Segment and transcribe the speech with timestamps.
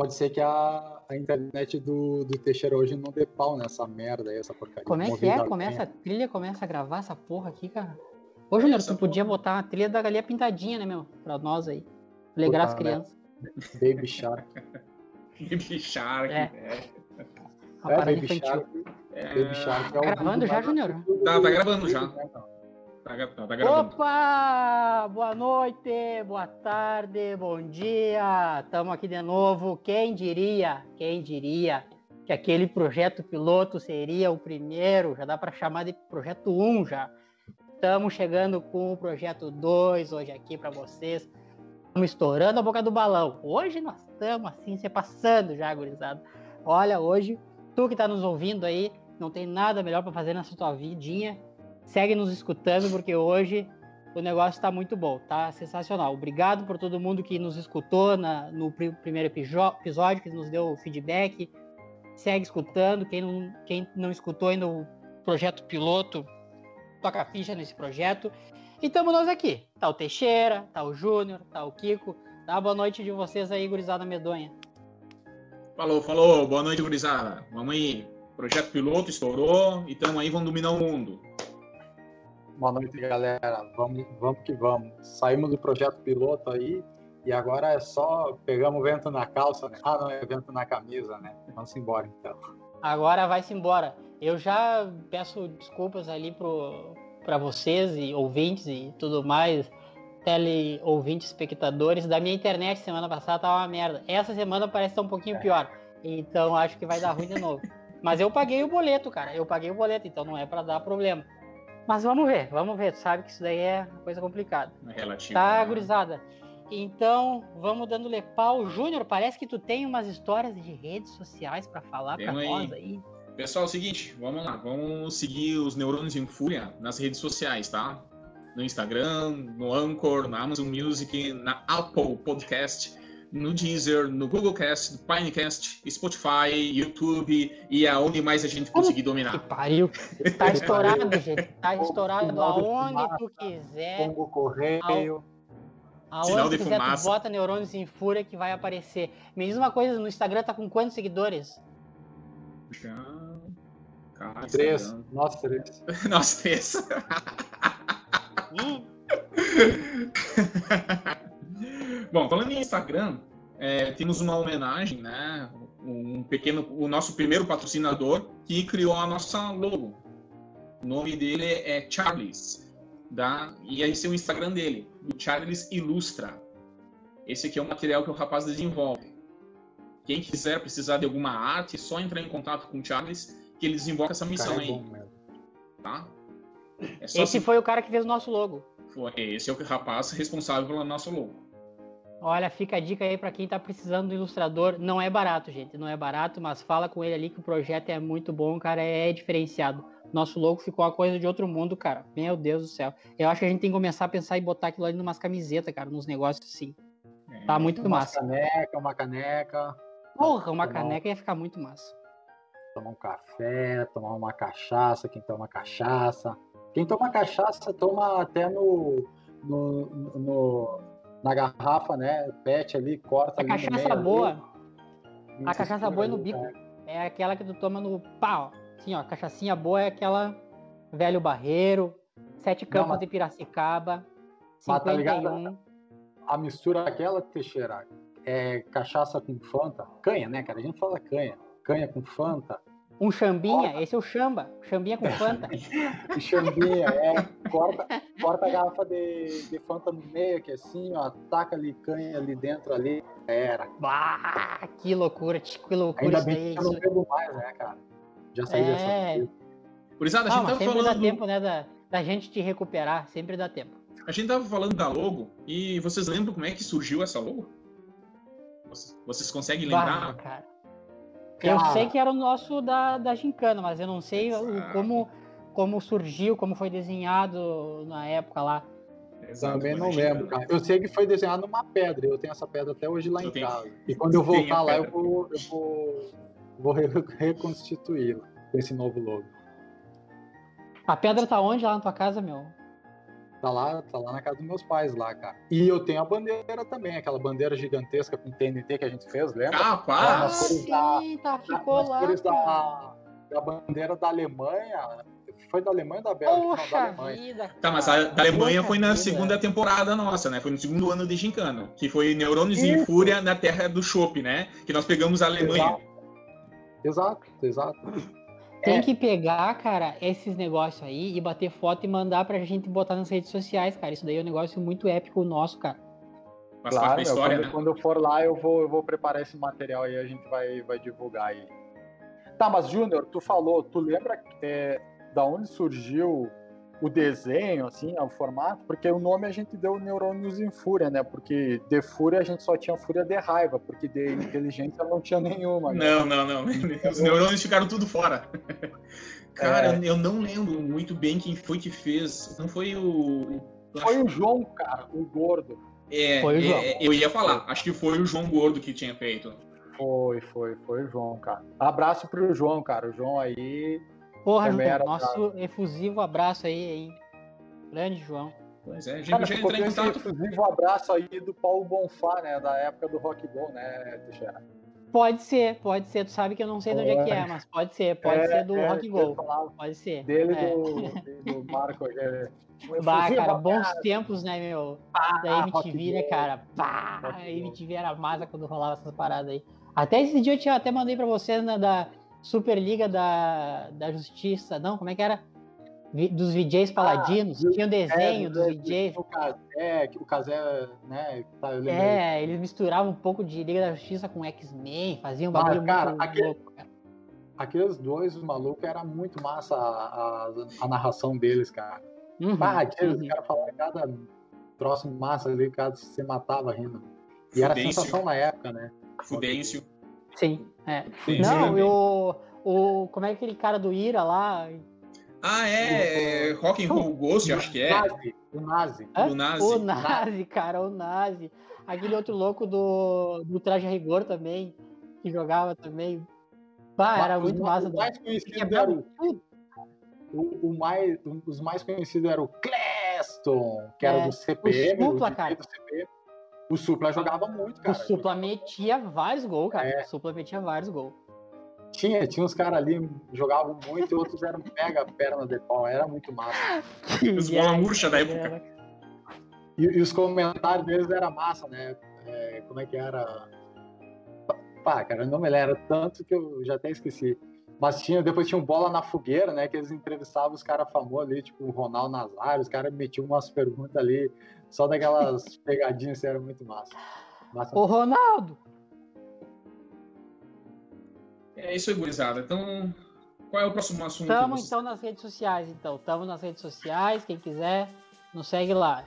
[0.00, 4.30] pode ser que a, a internet do, do Teixeira hoje não dê pau nessa merda
[4.30, 4.84] aí, essa porcaria.
[4.86, 5.44] Como é que é?
[5.44, 7.98] Começa a trilha, começa a gravar essa porra aqui, cara.
[8.50, 11.04] Ô, Júnior, tu podia botar uma trilha da galinha pintadinha, né, meu?
[11.22, 11.84] Pra nós aí.
[12.34, 13.14] Alegrar as crianças.
[13.42, 13.50] Né?
[13.74, 14.46] Baby Shark.
[15.38, 16.50] Baby Shark, é.
[16.54, 16.90] é.
[17.84, 18.46] é Baby infantil.
[18.46, 18.66] Shark.
[19.12, 19.34] É...
[19.34, 21.04] Baby Shark é tá gravando já, Júnior?
[21.26, 22.10] Tá, tá gravando já.
[23.02, 23.80] Tá, tá.
[23.80, 25.08] Opa!
[25.08, 28.60] Boa noite, boa tarde, bom dia.
[28.62, 29.78] Estamos aqui de novo.
[29.78, 31.84] Quem diria, quem diria
[32.26, 35.16] que aquele projeto piloto seria o primeiro?
[35.16, 37.10] Já dá para chamar de projeto 1 já.
[37.74, 41.22] Estamos chegando com o projeto 2 hoje aqui para vocês.
[41.86, 43.40] Estamos estourando a boca do balão.
[43.42, 46.22] Hoje nós estamos assim, se passando já, gurizada.
[46.66, 47.38] Olha, hoje,
[47.74, 51.38] tu que está nos ouvindo aí, não tem nada melhor para fazer nessa tua vidinha
[51.84, 53.68] segue nos escutando, porque hoje
[54.14, 56.12] o negócio está muito bom, tá sensacional.
[56.12, 60.76] Obrigado por todo mundo que nos escutou na, no pr primeiro episódio, que nos deu
[60.76, 61.50] feedback.
[62.16, 63.06] Segue escutando.
[63.06, 64.86] Quem não, quem não escutou ainda o
[65.24, 66.26] projeto piloto,
[67.00, 68.30] toca a ficha nesse projeto.
[68.82, 69.66] E estamos nós aqui.
[69.78, 72.16] Tá o Teixeira, tá o Júnior, tá o Kiko.
[72.46, 74.50] Tá boa noite de vocês aí, gurizada medonha.
[75.76, 76.46] Falou, falou.
[76.48, 77.46] Boa noite, gurizada.
[77.52, 78.06] Vamos aí.
[78.36, 81.20] Projeto piloto estourou e estamos aí, vamos dominar o mundo.
[82.60, 83.64] Boa noite, galera.
[83.74, 84.92] Vamos, vamos que vamos.
[85.00, 86.84] Saímos do projeto piloto aí
[87.24, 89.78] e agora é só pegamos vento na calça, né?
[89.82, 91.34] Ah, não, é vento na camisa, né?
[91.54, 92.36] Vamos embora então.
[92.82, 93.96] Agora vai-se embora.
[94.20, 96.36] Eu já peço desculpas ali
[97.24, 99.72] para vocês e ouvintes e tudo mais,
[100.22, 102.06] tele ouvintes, espectadores.
[102.06, 104.04] Da minha internet semana passada tava uma merda.
[104.06, 105.40] Essa semana parece estar um pouquinho é.
[105.40, 105.70] pior.
[106.04, 107.62] Então acho que vai dar ruim de novo.
[108.02, 109.34] Mas eu paguei o boleto, cara.
[109.34, 111.24] Eu paguei o boleto, então não é para dar problema.
[111.86, 112.92] Mas vamos ver, vamos ver.
[112.92, 114.72] Tu sabe que isso daí é uma coisa complicada.
[114.88, 115.34] É relativo.
[115.34, 115.64] Tá, né?
[115.66, 116.20] gurizada?
[116.70, 118.68] Então, vamos dando lepau.
[118.68, 123.00] Júnior, parece que tu tem umas histórias de redes sociais para falar para nós aí.
[123.36, 127.68] Pessoal, é o seguinte, vamos lá, vamos seguir os Neurônios em Fúria nas redes sociais,
[127.68, 128.00] tá?
[128.54, 132.99] No Instagram, no Anchor, na Amazon Music, na Apple Podcast
[133.32, 139.02] no Deezer, no Google Cast, no Pinecast, Spotify, YouTube e aonde mais a gente conseguir
[139.02, 139.32] dominar.
[139.32, 139.90] Que pariu.
[140.36, 141.42] Tá estourado, gente.
[141.60, 143.98] Tá estourado aonde tu quiser.
[143.98, 145.24] Pongo correio.
[146.10, 147.02] Aonde Sinal de quiser, fumaça.
[147.02, 149.14] tu bota neurônios em fúria que vai aparecer.
[149.36, 151.60] Me diz uma coisa, no Instagram tá com quantos seguidores?
[152.72, 153.06] Já.
[154.14, 154.92] Cara, três.
[155.12, 155.84] Nós três.
[156.10, 156.74] Nós três.
[158.60, 158.84] hum.
[162.12, 163.18] Bom, falando em Instagram,
[163.58, 165.50] é, temos uma homenagem, né?
[165.82, 170.02] Um pequeno, o nosso primeiro patrocinador que criou a nossa logo.
[170.82, 172.70] O nome dele é Charles,
[173.10, 176.40] da, e esse é o Instagram dele, o Charles Ilustra.
[177.26, 179.14] Esse aqui é o material que o rapaz desenvolve.
[180.04, 183.66] Quem quiser precisar de alguma arte, é só entrar em contato com o Charles que
[183.66, 184.82] ele desenvolve essa missão é aí.
[185.82, 186.08] Tá?
[186.80, 187.40] É esse se...
[187.40, 188.64] foi o cara que fez o nosso logo.
[188.88, 191.49] Foi, esse é o rapaz responsável pelo nosso logo.
[192.22, 194.76] Olha, fica a dica aí para quem está precisando do ilustrador.
[194.78, 197.88] Não é barato, gente, não é barato, mas fala com ele ali que o projeto
[197.88, 199.84] é muito bom, cara, é diferenciado.
[200.12, 202.04] Nosso logo ficou uma coisa de outro mundo, cara.
[202.14, 202.92] Meu Deus do céu.
[203.18, 205.18] Eu acho que a gente tem que começar a pensar em botar aquilo ali numas
[205.18, 206.74] camisetas, cara, nos negócios assim.
[207.30, 208.20] É, tá muito uma massa.
[208.20, 209.76] Uma caneca, uma caneca.
[210.16, 211.94] Porra, uma tomar caneca ia ficar muito massa.
[212.74, 216.36] Tomar um café, tomar uma cachaça, quem toma cachaça.
[216.74, 219.08] Quem toma cachaça toma até no,
[219.42, 219.86] no,
[220.18, 220.89] no
[221.22, 222.30] na garrafa, né?
[222.44, 223.66] Pet ali, corta a ali.
[223.66, 224.30] Cachaça boa.
[224.30, 225.44] Ali.
[225.46, 226.38] A cachaça boa é no bico.
[226.86, 226.96] É.
[226.96, 228.52] é aquela que tu toma no pau.
[228.78, 230.36] Sim, ó, a cachaçinha boa é aquela
[230.92, 231.94] velho barreiro,
[232.38, 234.04] sete campos Não, de Piracicaba,
[234.58, 235.54] 51.
[235.54, 235.58] Tá
[236.26, 237.86] a mistura aquela, Teixeira,
[238.24, 239.86] é cachaça com Fanta.
[240.02, 240.58] Canha, né, cara?
[240.58, 241.36] A gente fala canha.
[241.64, 242.60] Canha com Fanta.
[243.00, 244.50] Um chambinha, esse é o chamba.
[244.68, 245.48] Chambinha com Fanta.
[246.20, 247.14] chambinha, é.
[247.48, 247.86] Corta,
[248.20, 252.36] corta a garrafa de, de Fanta no meio, que assim, ó, taca ali canha ali
[252.36, 253.02] dentro ali.
[253.26, 253.66] Era.
[253.78, 257.78] Bah, que loucura, que loucura Ainda bem que eu não bebo mais, né, cara?
[258.34, 259.18] Já saí é...
[259.18, 259.32] dessa.
[259.96, 260.94] Curizada, a gente tava sempre falando...
[260.94, 263.80] dá tempo, né, da, da gente te recuperar, sempre dá tempo.
[264.06, 267.48] A gente tava falando da logo, e vocês lembram como é que surgiu essa logo?
[269.06, 270.12] Vocês conseguem lembrar?
[270.12, 270.50] Bah, cara.
[271.42, 275.08] Eu sei que era o nosso da, da Gincana, mas eu não sei o, como,
[275.54, 278.64] como surgiu, como foi desenhado na época lá.
[279.28, 280.46] Exato, Também não lembro, cara.
[280.48, 283.28] Eu sei que foi desenhado numa pedra, eu tenho essa pedra até hoje lá eu
[283.28, 283.68] em tenho, casa.
[283.86, 286.10] E quando eu voltar lá, eu vou, eu vou,
[286.58, 286.72] vou
[287.18, 289.24] reconstituí-la com esse novo logo.
[290.86, 292.44] A pedra tá onde lá na tua casa, meu?
[293.40, 295.34] Tá lá, tá lá na casa dos meus pais lá, cara.
[295.50, 299.32] E eu tenho a bandeira também, aquela bandeira gigantesca com TNT que a gente fez,
[299.34, 299.58] lembra?
[299.58, 300.24] Ah, pá!
[300.24, 302.94] Ah, sim, da, tá, ficou lá, da,
[303.30, 305.04] da, bandeira da Alemanha.
[305.50, 306.42] Foi da Alemanha ou da Bélgica?
[306.42, 307.16] Poxa não, da Alemanha.
[307.16, 310.38] Vida, tá, mas a da Alemanha foi na segunda temporada nossa, né?
[310.38, 311.72] Foi no segundo ano de Gincana.
[311.76, 312.66] Que foi Neurônios Isso.
[312.66, 314.48] em Fúria na Terra do Chopp, né?
[314.66, 315.78] Que nós pegamos a Alemanha.
[316.84, 317.78] Exato, exato.
[317.88, 318.19] exato.
[318.62, 318.82] Tem é.
[318.82, 323.08] que pegar, cara, esses negócios aí e bater foto e mandar pra gente botar nas
[323.08, 323.92] redes sociais, cara.
[323.92, 325.78] Isso daí é um negócio muito épico nosso, cara.
[326.62, 327.50] Mas claro, história, quando, né?
[327.52, 330.60] quando, eu for lá, eu vou, eu vou preparar esse material aí, a gente vai,
[330.62, 331.48] vai divulgar aí.
[332.36, 334.78] Tá, mas Júnior, tu falou, tu lembra é,
[335.14, 336.30] da onde surgiu
[336.80, 341.02] o desenho, assim, o formato, porque o nome a gente deu Neurônios em Fúria, né?
[341.02, 345.20] Porque de Fúria a gente só tinha Fúria de raiva, porque de inteligência não tinha
[345.20, 345.72] nenhuma.
[345.72, 345.84] Né?
[345.84, 346.44] Não, não, não.
[346.44, 348.28] Os neurônios ficaram tudo fora.
[349.34, 349.80] Cara, é...
[349.82, 352.36] eu não lembro muito bem quem foi que fez.
[352.38, 353.40] Não foi o.
[353.80, 355.56] Foi o João, cara, o gordo.
[355.90, 356.58] É, foi o João.
[356.58, 359.32] É, eu ia falar, acho que foi o João Gordo que tinha feito.
[359.76, 361.44] Foi, foi, foi o João, cara.
[361.58, 362.90] Abraço pro João, cara.
[362.90, 363.80] O João aí
[364.24, 365.40] Porra, João, nosso pra...
[365.40, 366.98] efusivo abraço aí, hein?
[367.70, 368.32] Grande João.
[368.64, 369.96] Pois é, a gente Cara, já entrou em contato.
[369.96, 372.38] Efusivo abraço aí do Paulo Bonfá, né?
[372.40, 374.42] Da época do Rock Go, né, Teixeira?
[374.92, 376.04] Pode ser, pode ser.
[376.04, 377.96] Tu sabe que eu não sei de onde é que é, mas pode ser.
[377.96, 379.16] Pode é, ser do é, Rock Go.
[379.56, 380.04] Pode ser.
[380.04, 380.50] Dele é.
[380.50, 381.86] do, do Marco.
[381.86, 382.28] É,
[382.82, 383.80] bah, cara, bons cara.
[383.80, 384.78] tempos, né, meu?
[384.92, 386.42] Pá, da MTV, né, cara?
[386.56, 389.44] Pá, a MTV era massa quando rolava essas paradas aí.
[389.74, 391.88] Até esse dia eu tinha, até mandei pra vocês, né, da
[392.22, 395.22] Superliga da, da Justiça, não, como é que era?
[396.12, 398.96] Dos VJs paladinos, ah, tinha o um desenho é, dos VJs.
[398.96, 401.24] O Casé, o Casé, né?
[401.40, 405.64] Tá, é, eles misturavam um pouco de Liga da Justiça com X-Men, faziam um bagulho
[405.64, 406.68] cara, muito aquele, louco, cara.
[407.36, 411.82] Aqueles dois malucos, era muito massa a, a, a narração deles, cara.
[412.20, 413.08] Uhum, bah, aqueles uhum.
[413.08, 413.90] caras falavam cada
[414.58, 416.82] troço massa ali, cada se matava rindo.
[417.34, 417.44] E Fudêncio.
[417.44, 418.70] era sensação na época, né?
[419.02, 419.62] Fudêncio.
[420.14, 420.84] Sim, é.
[421.04, 421.62] Sim, não, sim.
[421.62, 422.14] o,
[422.44, 422.88] o.
[422.88, 424.48] Como é aquele cara do Ira lá?
[425.22, 426.32] Ah, é.
[426.32, 427.72] O, Rock and Roll Ghost, acho que é.
[428.32, 428.88] O Nazi.
[428.96, 429.42] O Nazi.
[429.44, 431.30] O Nazi, cara, o Nazi.
[431.66, 434.54] Aquele outro louco do, do Traje a Rigor também,
[435.02, 436.04] que jogava também.
[436.76, 437.68] Pá, era muito massa.
[437.68, 438.84] O mais conhecido era o,
[440.12, 444.82] o, o mais, os mais conhecidos era o Cleston, que é, era do CPM.
[444.82, 445.34] O Supla, cara.
[445.34, 445.88] Do CPM.
[446.50, 447.70] O Supla jogava muito, cara.
[447.70, 449.68] O Supla metia vários gols, cara.
[449.68, 449.82] É.
[449.82, 450.92] O Supla metia vários gols.
[451.72, 455.64] Tinha, tinha uns caras ali jogavam muito e outros eram mega perna de pau.
[455.64, 456.62] Era muito massa.
[457.16, 458.42] Os bola murcha da época.
[459.56, 461.76] E, e, os comentários deles era massa, né?
[462.06, 463.28] É, como é que era?
[464.64, 467.16] Pá, cara, não me lembro tanto que eu já até esqueci.
[467.60, 469.46] Mas tinha, depois tinha um Bola na Fogueira, né?
[469.46, 473.28] Que eles entrevistavam os caras famosos ali, tipo o Ronaldo Nazário, os caras metiam umas
[473.28, 474.10] perguntas ali
[474.48, 476.72] só daquelas pegadinhas assim, era muito massa.
[477.34, 477.56] massa.
[477.56, 478.38] Ô, Ronaldo!
[481.36, 482.20] É isso aí, gurizada.
[482.20, 482.74] Então,
[483.30, 484.10] qual é o próximo assunto?
[484.10, 485.76] Estamos então nas redes sociais, então.
[485.76, 487.68] Estamos nas redes sociais, quem quiser,
[488.14, 488.84] nos segue lá.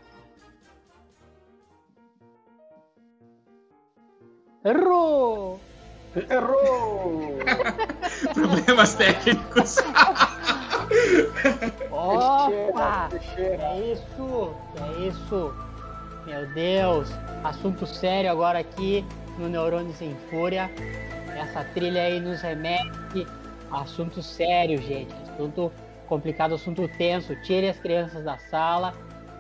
[4.66, 5.60] Errou!
[6.16, 7.40] Errou!
[8.34, 9.78] Problemas técnicos.
[11.92, 13.10] Opa!
[13.38, 14.56] É isso!
[14.80, 15.54] É isso!
[16.26, 17.10] Meu Deus!
[17.44, 19.04] Assunto sério agora aqui
[19.38, 20.70] no Neurônios em Fúria.
[21.36, 23.26] Essa trilha aí nos remete
[23.72, 25.14] a assunto sério, gente.
[25.34, 25.72] Assunto
[26.08, 27.36] complicado, assunto tenso.
[27.42, 28.94] Tire as crianças da sala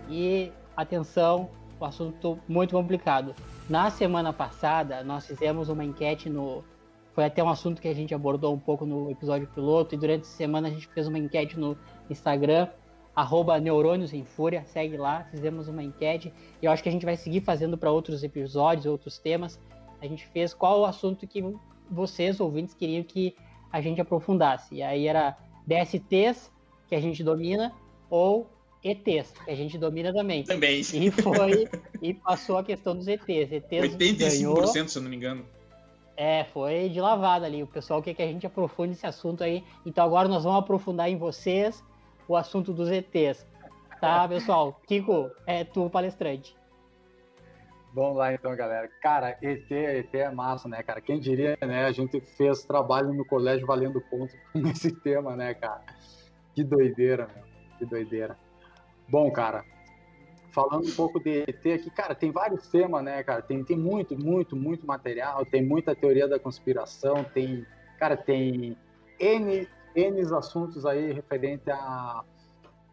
[0.09, 3.35] e atenção, o assunto muito complicado.
[3.69, 6.63] Na semana passada, nós fizemos uma enquete no
[7.13, 10.23] foi até um assunto que a gente abordou um pouco no episódio piloto e durante
[10.23, 11.77] a semana a gente fez uma enquete no
[12.09, 12.67] Instagram,
[13.15, 17.05] arroba Neurônios em Fúria, segue lá, fizemos uma enquete e eu acho que a gente
[17.05, 19.59] vai seguir fazendo para outros episódios, outros temas.
[20.01, 21.43] A gente fez qual o assunto que
[21.89, 23.35] vocês, ouvintes, queriam que
[23.71, 24.75] a gente aprofundasse.
[24.75, 26.51] E aí era DSTs,
[26.89, 27.71] que a gente domina,
[28.09, 28.49] ou
[28.83, 30.43] ETs, que a gente domina também.
[30.43, 30.81] Também.
[30.81, 31.69] E foi,
[32.01, 33.51] e passou a questão dos ETs.
[33.51, 35.45] ETs 85%, ganhou, se eu não me engano.
[36.15, 37.63] É, foi de lavada ali.
[37.63, 39.63] O pessoal quer que a gente aprofunde esse assunto aí.
[39.85, 41.83] Então agora nós vamos aprofundar em vocês
[42.27, 43.45] o assunto dos ETs.
[43.99, 44.79] Tá, pessoal?
[44.85, 46.55] Kiko, é tu palestrante.
[47.93, 48.89] Vamos lá então, galera.
[49.01, 50.99] Cara, ET, ET é massa, né, cara?
[50.99, 51.85] Quem diria, né?
[51.85, 55.83] A gente fez trabalho no colégio valendo ponto nesse tema, né, cara?
[56.53, 57.43] Que doideira, meu.
[57.77, 58.37] Que doideira.
[59.07, 59.65] Bom, cara,
[60.51, 63.41] falando um pouco de ET aqui, cara, tem vários temas, né, cara?
[63.41, 67.65] Tem, tem muito, muito, muito material, tem muita teoria da conspiração, tem,
[67.99, 68.77] cara, tem
[69.19, 72.23] N, N assuntos aí referente a,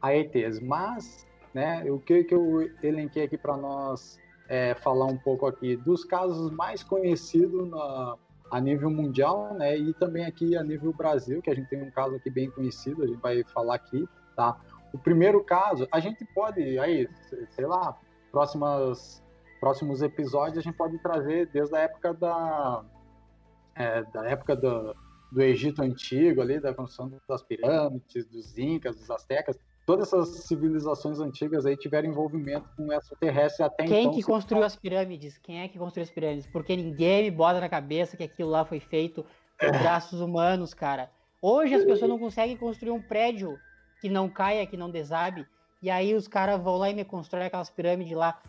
[0.01, 1.85] a ETs, mas né?
[1.91, 6.51] O que, que eu elenquei aqui para nós é, falar um pouco aqui dos casos
[6.53, 8.17] mais conhecidos na,
[8.51, 9.77] a nível mundial, né?
[9.77, 13.03] E também aqui a nível Brasil, que a gente tem um caso aqui bem conhecido,
[13.03, 14.57] a gente vai falar aqui, tá?
[14.93, 17.09] O primeiro caso, a gente pode, aí,
[17.51, 17.99] sei lá,
[18.31, 19.23] próximas,
[19.61, 22.85] próximos episódios a gente pode trazer desde a época da,
[23.75, 24.95] é, da época do,
[25.31, 31.19] do Egito Antigo, ali, da construção das pirâmides, dos Incas, dos Aztecas, todas essas civilizações
[31.19, 34.13] antigas aí tiveram envolvimento com extraterrestre até Quem então.
[34.13, 35.39] Quem que construiu as pirâmides?
[35.39, 36.47] Quem é que construiu as pirâmides?
[36.47, 39.25] Porque ninguém me bota na cabeça que aquilo lá foi feito
[39.59, 39.79] por é.
[39.79, 41.11] braços humanos, cara.
[41.43, 43.59] Hoje as pessoas não conseguem construir um prédio
[44.01, 45.47] que não caia, que não desabe.
[45.83, 48.41] E aí os caras vão lá e me constroem aquelas pirâmides lá.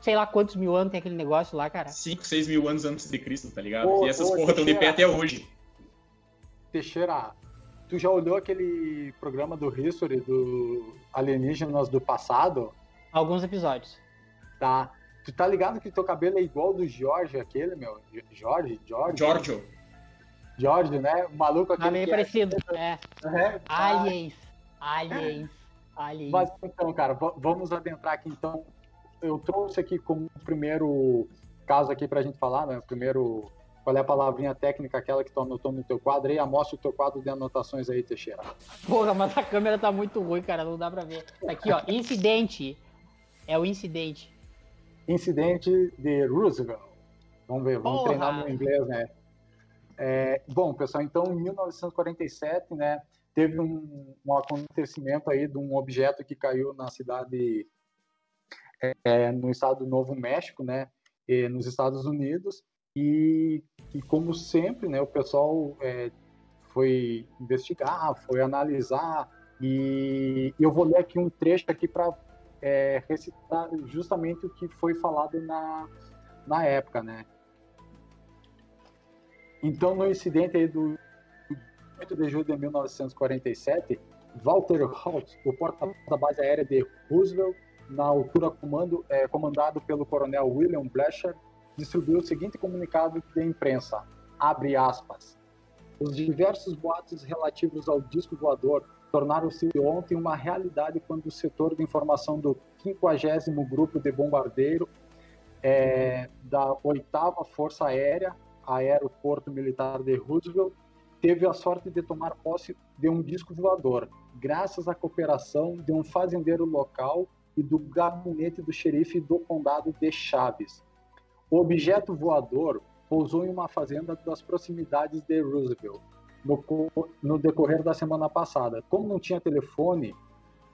[0.00, 1.88] Sei lá quantos mil anos tem aquele negócio lá, cara.
[1.88, 3.88] 5, 6 mil anos antes de Cristo, tá ligado?
[3.88, 5.48] Ô, e essas porra estão de pé até hoje.
[6.70, 7.32] Teixeira,
[7.88, 12.72] Tu já olhou aquele programa do History do Alienígenas do passado?
[13.10, 13.98] Alguns episódios.
[14.60, 14.92] Tá.
[15.24, 17.98] Tu tá ligado que teu cabelo é igual do Jorge, aquele, meu?
[18.32, 18.78] Jorge?
[18.86, 19.18] Jorge?
[19.18, 19.64] Giorgio.
[20.58, 21.26] Jorge, né?
[21.26, 21.86] O maluco aquele.
[21.86, 22.98] Tá meio parecido, é.
[23.24, 23.60] é.
[23.66, 24.34] Aliens.
[24.80, 25.50] Aliens.
[25.96, 26.30] Aliens.
[26.30, 28.64] Mas então, cara, vamos adentrar aqui então.
[29.20, 31.28] Eu trouxe aqui como primeiro
[31.66, 32.78] caso aqui pra gente falar, né?
[32.78, 33.50] O primeiro
[33.88, 36.38] qual é a palavrinha técnica, aquela que tu anotou no teu quadro aí?
[36.46, 38.42] Mostra o teu quadro de anotações aí, Teixeira.
[38.86, 41.24] Porra, mas a câmera tá muito ruim, cara, não dá pra ver.
[41.48, 42.76] Aqui, ó, incidente.
[43.46, 44.30] É o incidente.
[45.08, 46.82] Incidente de Roosevelt.
[47.48, 48.08] Vamos ver, vamos Porra.
[48.10, 49.08] treinar no inglês, né?
[49.96, 53.00] É, bom, pessoal, então em 1947, né,
[53.38, 57.68] teve um, um, acontecimento aí de um objeto que caiu na cidade,
[59.04, 60.88] é, no estado do Novo México, né,
[61.48, 62.64] nos Estados Unidos,
[62.96, 63.62] e,
[63.94, 66.10] e como sempre, né, o pessoal é,
[66.72, 69.30] foi investigar, foi analisar,
[69.60, 72.12] e, eu vou ler aqui um trecho aqui para
[72.60, 75.88] é, recitar justamente o que foi falado na,
[76.44, 77.24] na época, né?
[79.62, 80.98] Então, no incidente aí do
[81.98, 83.98] 8 de julho de 1947,
[84.42, 87.56] Walter Holt, o porta-voz da base aérea de Roosevelt,
[87.90, 91.34] na altura comando, é, comandado pelo coronel William Bletcher,
[91.76, 94.04] distribuiu o seguinte comunicado de imprensa,
[94.38, 95.38] abre aspas,
[95.98, 101.82] os diversos boatos relativos ao disco voador tornaram-se ontem uma realidade quando o setor de
[101.82, 104.88] informação do 50 Grupo de Bombardeiro
[105.62, 107.04] é, da 8
[107.50, 108.36] Força Aérea,
[108.66, 110.72] Aeroporto Militar de Roosevelt,
[111.20, 116.04] teve a sorte de tomar posse de um disco voador, graças à cooperação de um
[116.04, 120.84] fazendeiro local e do gabinete do xerife do condado de Chaves,
[121.50, 126.00] o objeto voador pousou em uma fazenda das proximidades de Roosevelt
[126.44, 126.62] no,
[127.22, 128.82] no decorrer da semana passada.
[128.88, 130.14] Como não tinha telefone,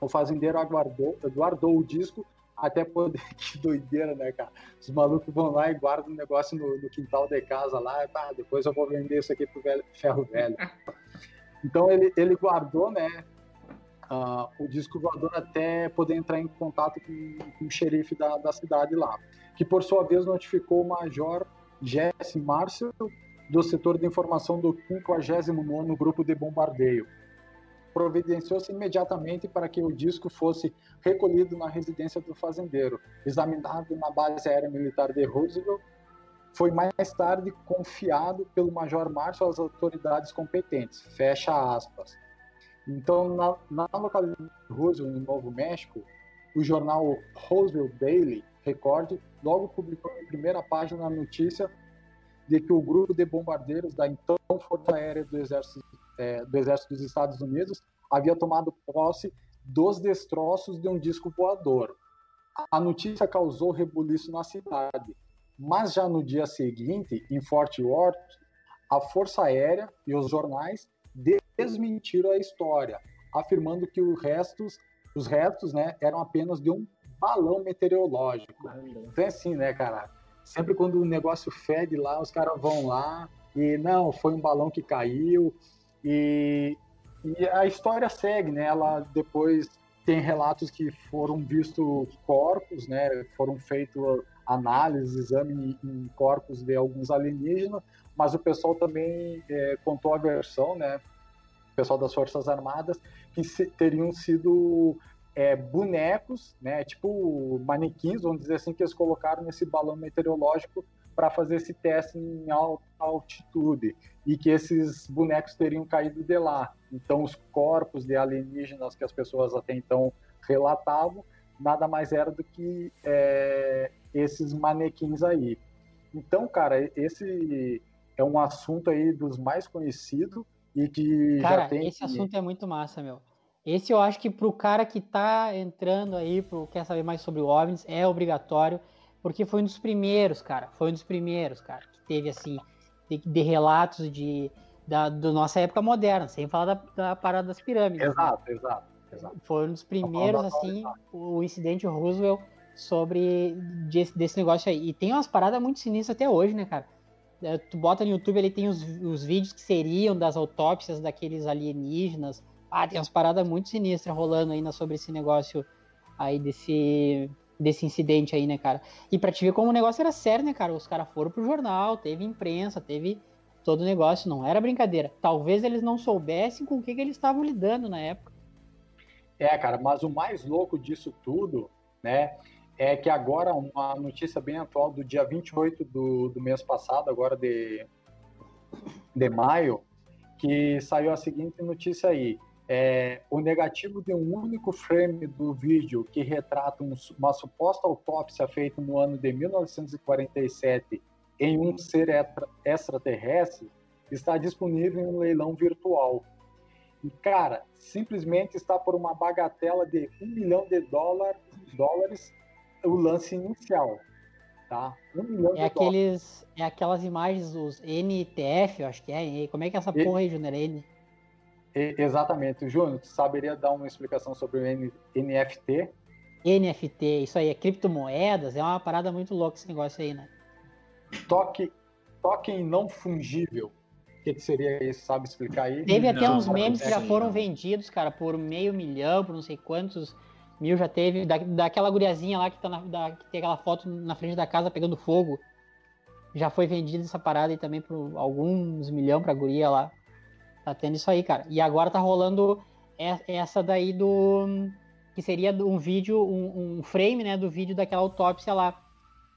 [0.01, 3.21] o fazendeiro aguardou, guardou o disco até poder.
[3.37, 4.51] Que doideira, né, cara?
[4.81, 8.33] Os malucos vão lá e guardam o negócio no, no, quintal de casa lá, ah,
[8.37, 10.57] depois eu vou vender isso aqui pro velho, ferro velho.
[11.65, 13.25] Então ele, ele guardou, né,
[14.11, 18.53] uh, o disco voador até poder entrar em contato com, com o xerife da, da
[18.53, 19.19] cidade lá
[19.57, 21.47] que por sua vez notificou o Major
[21.81, 22.93] Jesse Marcel
[23.51, 27.07] do setor de informação do 59º Grupo de Bombardeio.
[27.95, 34.49] Providenciou-se imediatamente para que o disco fosse recolhido na residência do fazendeiro, examinado na base
[34.49, 35.81] aérea militar de Roosevelt,
[36.53, 41.03] foi mais tarde confiado pelo Major Marshall às autoridades competentes.
[41.17, 42.17] Fecha aspas.
[42.87, 46.05] Então, na, na localidade de Roosevelt, no Novo México,
[46.55, 51.71] o jornal Roosevelt Daily Record logo publicou em primeira página a notícia
[52.49, 54.37] de que o grupo de bombardeiros da então
[54.69, 55.85] Força Aérea do Exército,
[56.19, 59.33] é, do Exército dos Estados Unidos havia tomado posse
[59.65, 61.97] dos destroços de um disco voador.
[62.71, 65.17] A notícia causou rebuliço na cidade,
[65.59, 68.17] mas já no dia seguinte, em Fort Worth,
[68.91, 70.89] a Força Aérea e os jornais
[71.57, 73.01] desmentiram a história,
[73.35, 74.79] afirmando que os restos,
[75.17, 76.87] os restos né, eram apenas de um
[77.19, 78.69] balão meteorológico.
[79.11, 80.11] Então é assim, né, cara?
[80.45, 84.71] Sempre quando o negócio fede lá, os caras vão lá e não, foi um balão
[84.71, 85.55] que caiu
[86.05, 86.77] e,
[87.25, 88.65] e a história segue, né?
[88.65, 89.69] Ela depois
[90.05, 93.09] tem relatos que foram vistos corpos, né?
[93.37, 97.83] Foram feitos análises, exame em corpos de alguns alienígenas,
[98.15, 101.01] mas o pessoal também é, contou a versão, né?
[101.73, 103.01] O pessoal das Forças Armadas,
[103.33, 104.97] que se, teriam sido
[105.35, 111.31] é, bonecos, né, tipo manequins, vamos dizer assim, que eles colocaram nesse balão meteorológico para
[111.31, 113.95] fazer esse teste em alta altitude
[114.27, 116.73] e que esses bonecos teriam caído de lá.
[116.93, 120.13] Então, os corpos de alienígenas que as pessoas até então
[120.47, 121.25] relatavam
[121.59, 125.59] nada mais era do que é, esses manequins aí.
[126.15, 127.83] Então, cara, esse
[128.17, 130.45] é um assunto aí dos mais conhecidos
[130.75, 131.89] e que cara, já tem...
[131.89, 133.21] esse assunto é muito massa, meu.
[133.65, 137.41] Esse eu acho que pro cara que tá entrando aí, pro, quer saber mais sobre
[137.41, 138.79] o OVNIs, é obrigatório,
[139.25, 142.59] porque foi um dos primeiros, cara, foi um dos primeiros, cara, que teve, assim,
[143.09, 144.53] de, de relatos de,
[144.87, 148.07] da do nossa época moderna, sem falar da, da parada das pirâmides.
[148.07, 148.55] Exato, né?
[148.55, 149.37] exato, exato.
[149.45, 152.43] Foi um dos primeiros, assim, o incidente Roosevelt
[152.75, 153.55] sobre
[153.89, 154.91] desse, desse negócio aí.
[154.91, 156.87] E tem umas paradas muito sinistras até hoje, né, cara?
[157.43, 161.47] É, tu bota no YouTube, ele tem os, os vídeos que seriam das autópsias daqueles
[161.47, 162.45] alienígenas.
[162.71, 165.65] Ah, tem umas paradas muito sinistras rolando ainda sobre esse negócio
[166.19, 168.81] aí desse, desse incidente aí, né, cara?
[169.11, 170.73] E pra te ver como o negócio era sério, né, cara?
[170.73, 173.19] Os caras foram pro jornal, teve imprensa, teve
[173.65, 175.13] todo o negócio, não era brincadeira.
[175.21, 178.33] Talvez eles não soubessem com o que, que eles estavam lidando na época.
[179.39, 181.71] É, cara, mas o mais louco disso tudo,
[182.03, 182.37] né,
[182.79, 187.37] é que agora uma notícia bem atual do dia 28 do, do mês passado, agora
[187.37, 187.87] de,
[189.15, 189.83] de maio,
[190.39, 192.39] que saiu a seguinte notícia aí.
[192.67, 198.49] É, o negativo de um único frame do vídeo que retrata um, uma suposta autópsia
[198.49, 201.03] feita no ano de 1947
[201.39, 202.09] em um ser
[202.65, 203.71] extraterrestre
[204.11, 206.25] está disponível em um leilão virtual.
[207.03, 211.37] E, cara, simplesmente está por uma bagatela de um milhão de dólar,
[211.75, 212.33] dólares
[212.83, 213.99] o lance inicial,
[214.69, 214.97] tá?
[215.15, 219.47] Um milhão é aqueles, é aquelas imagens dos NTF, eu acho que é.
[219.49, 220.55] Como é que é essa porra aí, Júnior?
[220.55, 220.85] N...
[221.75, 222.69] Exatamente.
[222.69, 225.91] Júnior, tu saberia dar uma explicação sobre o N, NFT?
[226.45, 230.29] NFT, isso aí, é criptomoedas, é uma parada muito louca esse negócio aí, né?
[231.27, 231.73] Toque,
[232.23, 233.73] token não fungível.
[234.21, 235.05] O que, que seria isso?
[235.05, 235.85] Sabe explicar aí?
[235.85, 239.43] Teve até não, uns memes que já foram vendidos, cara, por meio milhão, por não
[239.43, 240.15] sei quantos
[240.61, 243.89] mil já teve, da, daquela guriazinha lá que, tá na, da, que tem aquela foto
[243.89, 245.39] na frente da casa pegando fogo.
[246.35, 249.93] Já foi vendida essa parada aí também por alguns milhão pra guria lá.
[250.65, 251.45] Tá tendo isso aí, cara.
[251.49, 252.63] E agora tá rolando
[253.29, 254.71] essa daí do.
[255.15, 258.81] Que seria um vídeo, um, um frame, né, do vídeo daquela autópsia lá.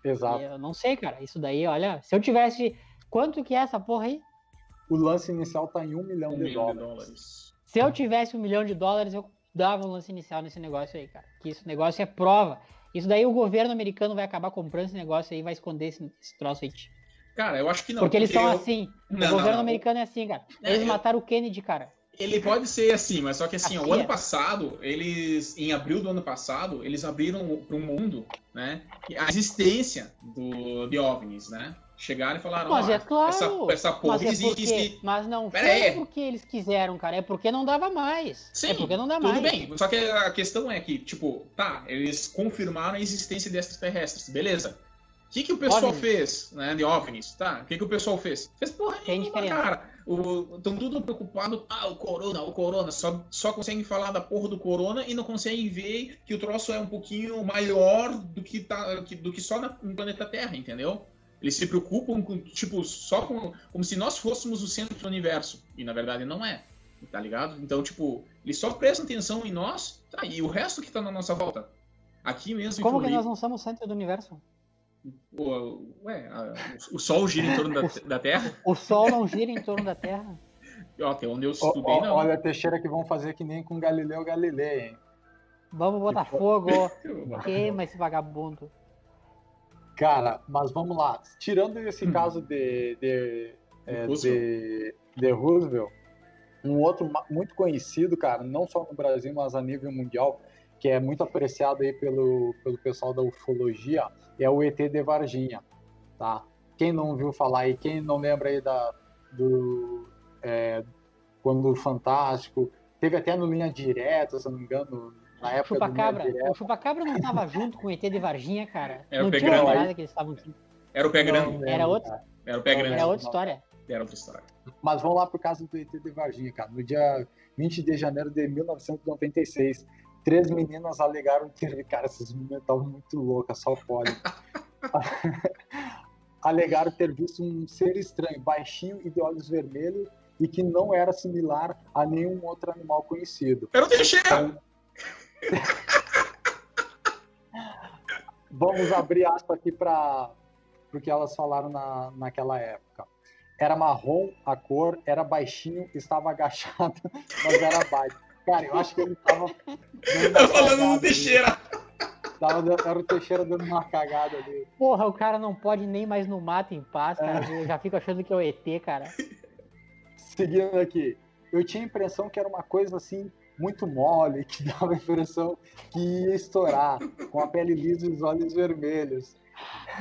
[0.04, 0.42] Exato.
[0.42, 1.22] Eu não sei, cara.
[1.22, 2.76] Isso daí, olha, se eu tivesse.
[3.10, 4.22] Quanto que é essa porra aí?
[4.90, 6.80] O lance inicial tá em um milhão, um de, milhão dólares.
[6.80, 7.54] de, dólares.
[7.66, 11.08] Se eu tivesse um milhão de dólares, eu dava um lance inicial nesse negócio aí,
[11.08, 11.26] cara.
[11.42, 12.60] Que esse negócio é prova.
[12.94, 16.12] Isso daí o governo americano vai acabar comprando esse negócio aí e vai esconder esse,
[16.22, 16.72] esse troço aí.
[17.38, 18.02] Cara, eu acho que não.
[18.02, 18.58] Porque, porque eles são eu...
[18.58, 18.92] assim.
[19.12, 20.42] Não, o governo não, americano é assim, cara.
[20.64, 21.94] Eles é, mataram o Kennedy, cara.
[22.20, 24.08] Ele pode ser assim, mas só que assim, assim o ano é.
[24.08, 28.82] passado, eles, em abril do ano passado, eles abriram para o mundo, né,
[29.20, 31.76] a existência do, de OVNIs, né?
[31.96, 34.66] Chegaram e falaram, mas é claro, essa, essa porra mas é existe.
[34.68, 35.92] Porque, mas não Pera foi aí.
[35.94, 38.50] porque eles quiseram, cara, é porque não dava mais.
[38.52, 39.42] Sim, é porque não dá tudo mais.
[39.42, 44.30] bem, só que a questão é que, tipo, tá, eles confirmaram a existência desses terrestres,
[44.30, 44.78] beleza.
[45.28, 46.00] O que, que o pessoal OVNIs.
[46.00, 47.62] fez, né, de OVNIs, tá?
[47.62, 48.50] O que, que o pessoal fez?
[48.58, 49.90] Fez porra nenhuma, cara.
[50.56, 52.92] Estão tudo preocupado, ah, o corona, o corona.
[52.92, 56.72] Só, só conseguem falar da porra do corona e não conseguem ver que o troço
[56.72, 61.06] é um pouquinho maior do que, tá, do que só no planeta Terra, entendeu?
[61.42, 63.54] Eles se preocupam com, tipo, só com.
[63.72, 65.62] Como se nós fôssemos o centro do universo.
[65.78, 66.64] E na verdade não é.
[67.12, 67.62] Tá ligado?
[67.62, 70.26] Então, tipo, eles só prestam atenção em nós, tá?
[70.26, 71.70] E o resto que tá na nossa volta.
[72.24, 72.82] Aqui mesmo.
[72.82, 74.42] Como que nós não somos o centro do universo?
[75.38, 76.54] O, ué, a,
[76.92, 78.54] o Sol gira em torno da, da, Terra?
[78.66, 80.38] O Sol não gira em torno da Terra?
[81.04, 82.16] Até onde eu estudei, não.
[82.16, 84.98] Olha, Teixeira, que vão fazer que nem com Galileu Galilei, hein?
[85.72, 86.38] Vamos botar tipo...
[86.38, 86.70] fogo.
[87.44, 88.72] Queima esse vagabundo.
[89.96, 91.22] Cara, mas vamos lá.
[91.40, 92.12] Tirando esse hum.
[92.12, 93.56] caso de, de,
[93.86, 95.92] é, de, de, Roosevelt,
[96.64, 100.40] um outro muito conhecido, cara, não só no Brasil, mas a nível mundial,
[100.80, 104.08] que é muito apreciado aí pelo, pelo pessoal da ufologia,
[104.40, 105.64] é o ET de Varginha,
[106.18, 106.44] tá?
[106.78, 108.94] Quem não viu falar aí, quem não lembra aí da,
[109.34, 110.08] do...
[110.42, 110.84] É,
[111.42, 112.72] quando o Fantástico...
[113.00, 116.26] Teve até no Linha Direta, se não me engano, na época Chupacabra.
[116.50, 119.06] O Chupacabra não estava junto com o ET de Varginha, cara.
[119.12, 119.94] Era não o pé tinha grande.
[119.94, 120.36] que eles estavam
[120.94, 121.58] Era o pé grande.
[121.60, 122.12] Não, era outro.
[122.46, 122.94] Era o pé grande.
[122.94, 123.64] Era outra história.
[123.88, 124.44] Era outra história.
[124.82, 126.72] Mas vamos lá pro caso do ET de Varginha, cara.
[126.72, 129.86] No dia 20 de janeiro de 1996,
[130.24, 134.16] três meninas alegaram que, cara, essas meninas estavam muito loucas, só pode.
[136.42, 140.08] alegaram ter visto um ser estranho, baixinho e de olhos vermelhos
[140.40, 143.68] e que não era similar a nenhum outro animal conhecido.
[143.74, 144.28] Era o Teixeira!
[144.28, 144.58] Então,
[148.50, 150.32] Vamos abrir aspas aqui para
[150.92, 153.06] o que elas falaram na, naquela época.
[153.60, 157.00] Era marrom a cor, era baixinho, estava agachado,
[157.44, 158.18] mas era baixo.
[158.48, 159.48] Cara, eu acho que ele estava.
[160.34, 161.58] Tá falando do Teixeira.
[162.40, 164.66] Tava, era o Teixeira dando uma cagada ali.
[164.78, 167.46] Porra, o cara não pode nem mais no mato em paz, cara.
[167.46, 167.62] É.
[167.62, 169.06] Eu já fico achando que é o ET, cara.
[170.16, 171.18] Seguindo aqui.
[171.52, 173.30] Eu tinha a impressão que era uma coisa assim,
[173.60, 175.58] muito mole, que dava a impressão
[175.92, 179.36] que ia estourar, com a pele lisa e os olhos vermelhos.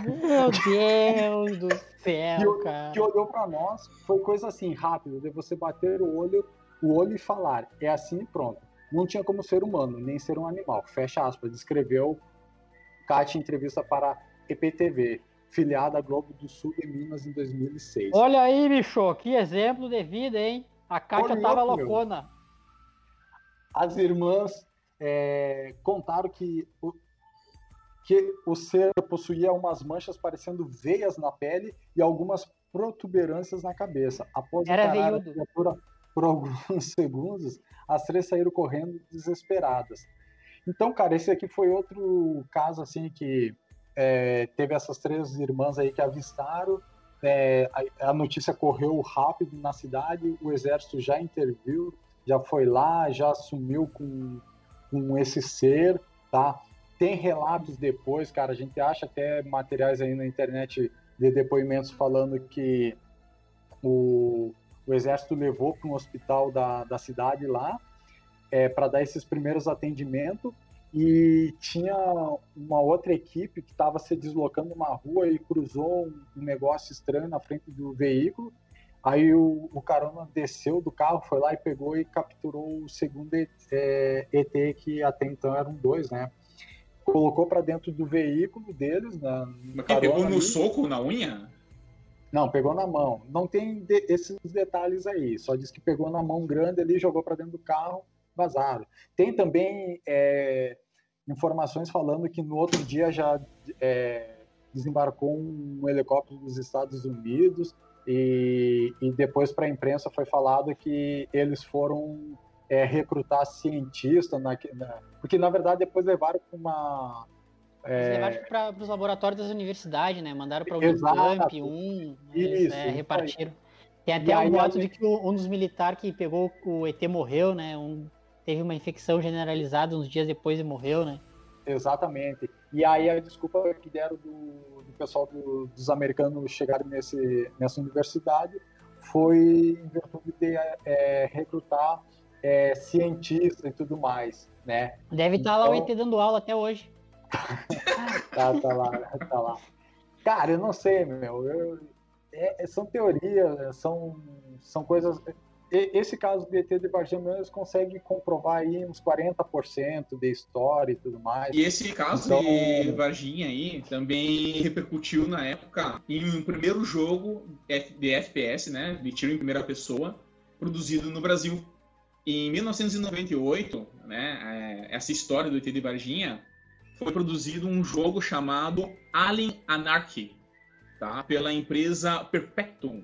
[0.05, 2.93] Meu Deus do céu, que, cara.
[2.93, 6.47] Que olhou para nós, foi coisa assim, rápida, de você bater o olho,
[6.83, 7.69] o olho e falar.
[7.81, 8.61] É assim e pronto.
[8.93, 10.85] Não tinha como ser humano, nem ser um animal.
[10.87, 12.19] Fecha aspas, descreveu
[13.07, 18.13] Kátia em entrevista para EPTV, filiada à Globo do Sul de Minas em 2006.
[18.15, 20.67] Olha aí, bicho, que exemplo de vida, hein?
[20.89, 22.29] A Kátia Olha, tava loucona.
[23.75, 24.67] As irmãs
[24.99, 26.93] é, contaram que o,
[28.05, 34.27] que o ser possuía umas manchas parecendo veias na pele e algumas protuberâncias na cabeça.
[34.35, 35.77] Após Era encarar a criatura
[36.17, 40.09] por alguns segundos, as três saíram correndo desesperadas.
[40.67, 43.55] Então, cara, esse aqui foi outro caso assim que
[43.95, 46.81] é, teve essas três irmãs aí que avistaram.
[47.23, 51.95] É, a, a, notícia correu rápido na cidade, o exército já interviu,
[52.27, 54.41] já foi lá, já assumiu com,
[54.91, 56.01] com esse ser,
[56.31, 56.59] tá?
[56.99, 62.41] Tem relatos depois, cara, a gente acha até materiais aí na internet de depoimentos falando
[62.41, 62.97] que
[63.83, 64.55] o,
[64.87, 67.79] o exército levou para um hospital da, da cidade lá
[68.51, 70.53] é, para dar esses primeiros atendimentos
[70.95, 71.95] e tinha
[72.57, 77.29] uma outra equipe que estava se deslocando numa rua e cruzou um, um, negócio estranho
[77.29, 78.53] na frente do veículo.
[79.03, 83.35] Aí o, o carona desceu do carro, foi lá e pegou e capturou o segundo
[83.35, 86.31] ET, é, ET que até então eram dois, né?
[87.05, 89.21] Colocou para dentro do veículo deles.
[89.21, 90.43] Na, Mas que pegou no ali.
[90.43, 91.49] soco, na unha?
[92.37, 93.23] Não, pegou na mão.
[93.31, 95.39] Não tem de, esses detalhes aí.
[95.39, 98.03] Só diz que pegou na mão grande ali, jogou para dentro do carro,
[98.37, 98.85] vazaram.
[99.17, 100.77] Tem também é,
[101.27, 103.41] informações falando que no outro dia já
[103.81, 104.37] é,
[104.75, 107.75] desembarcou um helicóptero dos Estados Unidos
[108.07, 114.59] e, e depois para a imprensa foi falado que eles foram é, recrutar cientistas, na,
[114.75, 117.27] na, porque na verdade depois levaram para uma
[117.89, 120.33] eles levaram para os laboratórios das universidades, né?
[120.35, 123.53] Mandaram para o Unicamp, um, eles, é, repartiram.
[124.05, 127.77] Tem até um boato de que um dos militares que pegou o ET morreu, né?
[127.77, 128.07] Um,
[128.45, 131.21] teve uma infecção generalizada uns dias depois e morreu, né?
[131.67, 132.49] Exatamente.
[132.73, 137.81] E aí a desculpa que deram do, do pessoal do, dos americanos chegarem nesse, nessa
[137.81, 138.57] universidade
[139.01, 142.03] foi em virtude de é, recrutar
[142.43, 144.95] é, cientistas e tudo mais, né?
[145.11, 146.89] Deve estar então, lá o então ET dando aula até hoje.
[148.35, 149.57] tá, tá lá, tá lá.
[150.25, 151.49] Cara, eu não sei, meu.
[151.49, 151.81] Eu,
[152.33, 154.21] é, são teorias, são,
[154.61, 155.21] são coisas.
[155.71, 160.97] Esse caso do ET de Varginha, eles conseguem comprovar aí uns 40% de história e
[160.97, 161.53] tudo mais.
[161.53, 167.43] E esse caso então, de Varginha aí também repercutiu na época em um primeiro jogo
[167.69, 170.21] de FPS, né, de tiro em primeira pessoa,
[170.59, 171.65] produzido no Brasil.
[172.25, 176.45] Em 1998, né, é, essa história do ET de Varginha
[176.99, 180.35] foi produzido um jogo chamado Alien Anarchy,
[180.99, 181.23] tá?
[181.23, 183.03] pela empresa Perpetuum,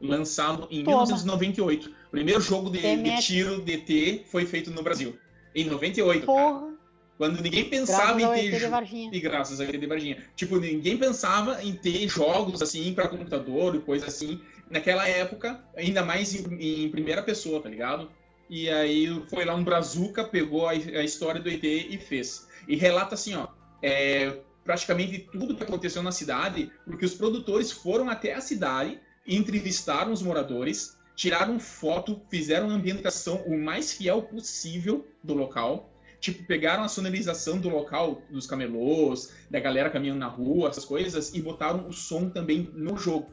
[0.00, 1.02] lançado em Toma.
[1.04, 1.88] 1998.
[1.88, 5.18] O primeiro jogo de, de tiro DT foi feito no Brasil,
[5.54, 6.60] em 98, Porra.
[6.60, 6.74] cara.
[7.16, 9.16] Quando ninguém pensava graças em ter.
[9.16, 10.24] E graças a de Varginha.
[10.34, 14.40] Tipo, ninguém pensava em ter jogos assim para computador e coisa assim.
[14.68, 18.10] Naquela época, ainda mais em, em, primeira pessoa, tá ligado?
[18.50, 22.76] E aí foi lá um Brazuca, pegou a, a história do ET e fez e
[22.76, 23.48] relata assim, ó,
[23.82, 30.12] é, praticamente tudo que aconteceu na cidade, porque os produtores foram até a cidade, entrevistaram
[30.12, 35.90] os moradores, tiraram foto, fizeram a ambientação o mais fiel possível do local.
[36.18, 41.34] Tipo, pegaram a sonorização do local, dos camelôs, da galera caminhando na rua, essas coisas,
[41.34, 43.30] e botaram o som também no jogo.